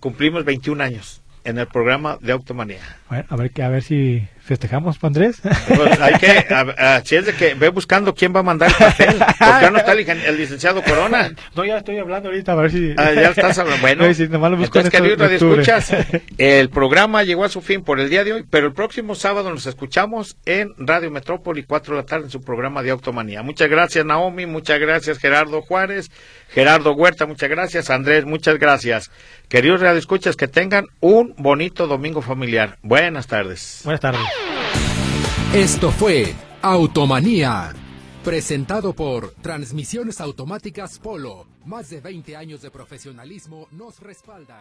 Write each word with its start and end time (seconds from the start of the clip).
cumplimos 0.00 0.44
21 0.44 0.82
años 0.82 1.22
en 1.44 1.58
el 1.58 1.66
programa 1.66 2.18
de 2.20 2.32
Automanía. 2.32 2.80
Bueno, 3.08 3.24
a 3.28 3.36
ver, 3.36 3.52
a 3.62 3.68
ver 3.68 3.82
si 3.82 4.26
festejamos, 4.42 4.98
Andrés. 5.02 5.40
Pues 5.42 6.00
hay 6.00 6.14
que, 6.14 6.46
así 6.78 7.16
es 7.16 7.26
de 7.26 7.34
que 7.34 7.54
ve 7.54 7.68
buscando 7.68 8.14
quién 8.14 8.34
va 8.34 8.40
a 8.40 8.42
mandar 8.42 8.70
el 8.70 8.76
papel. 8.76 9.18
¿Por 9.18 9.60
qué 9.60 9.70
no 9.70 9.78
está 9.78 9.92
el, 9.92 10.36
licenciado 10.36 10.82
Corona? 10.82 11.32
no, 11.54 11.64
ya 11.64 11.78
estoy 11.78 11.98
hablando 11.98 12.28
ahorita, 12.28 12.52
a 12.52 12.54
ver 12.56 12.70
si... 12.70 12.94
Ah, 12.96 13.12
ya 13.12 13.30
estás 13.30 13.58
hablando. 13.58 13.72
Bueno, 13.82 14.06
No, 14.06 14.14
sí, 14.14 14.28
nomás 14.28 14.50
lo 14.50 14.56
busco 14.58 14.78
entonces, 14.78 15.02
de 15.02 15.16
radioescuchas, 15.16 15.92
el 16.38 16.70
programa 16.70 17.24
llegó 17.24 17.44
a 17.44 17.48
su 17.48 17.60
fin 17.62 17.82
por 17.82 17.98
el 18.00 18.10
día 18.10 18.22
de 18.22 18.32
hoy, 18.32 18.44
pero 18.48 18.66
el 18.66 18.72
próximo 18.72 19.14
sábado 19.14 19.50
nos 19.50 19.66
escuchamos 19.66 20.36
en 20.44 20.72
Radio 20.78 21.10
Metrópoli, 21.10 21.64
4 21.64 21.94
de 21.94 22.02
la 22.02 22.06
tarde, 22.06 22.24
en 22.26 22.30
su 22.30 22.42
programa 22.42 22.82
de 22.82 22.90
Automanía. 22.90 23.42
Muchas 23.42 23.68
gracias, 23.68 24.04
Naomi, 24.04 24.46
muchas 24.46 24.78
gracias, 24.78 25.18
Gerardo 25.18 25.62
Juárez, 25.62 26.10
Gerardo 26.48 26.92
Huerta, 26.92 27.26
muchas 27.26 27.48
gracias, 27.48 27.90
Andrés, 27.90 28.24
muchas 28.24 28.58
gracias. 28.58 29.10
Queridos 29.52 29.82
radioescuchas, 29.82 30.34
que 30.34 30.48
tengan 30.48 30.86
un 31.00 31.34
bonito 31.36 31.86
domingo 31.86 32.22
familiar. 32.22 32.78
Buenas 32.82 33.26
tardes. 33.26 33.82
Buenas 33.84 34.00
tardes. 34.00 34.22
Esto 35.52 35.90
fue 35.90 36.32
Automanía, 36.62 37.74
presentado 38.24 38.94
por 38.94 39.32
Transmisiones 39.42 40.22
Automáticas 40.22 40.98
Polo. 40.98 41.46
Más 41.66 41.90
de 41.90 42.00
20 42.00 42.34
años 42.34 42.62
de 42.62 42.70
profesionalismo 42.70 43.68
nos 43.72 44.00
respalda. 44.00 44.58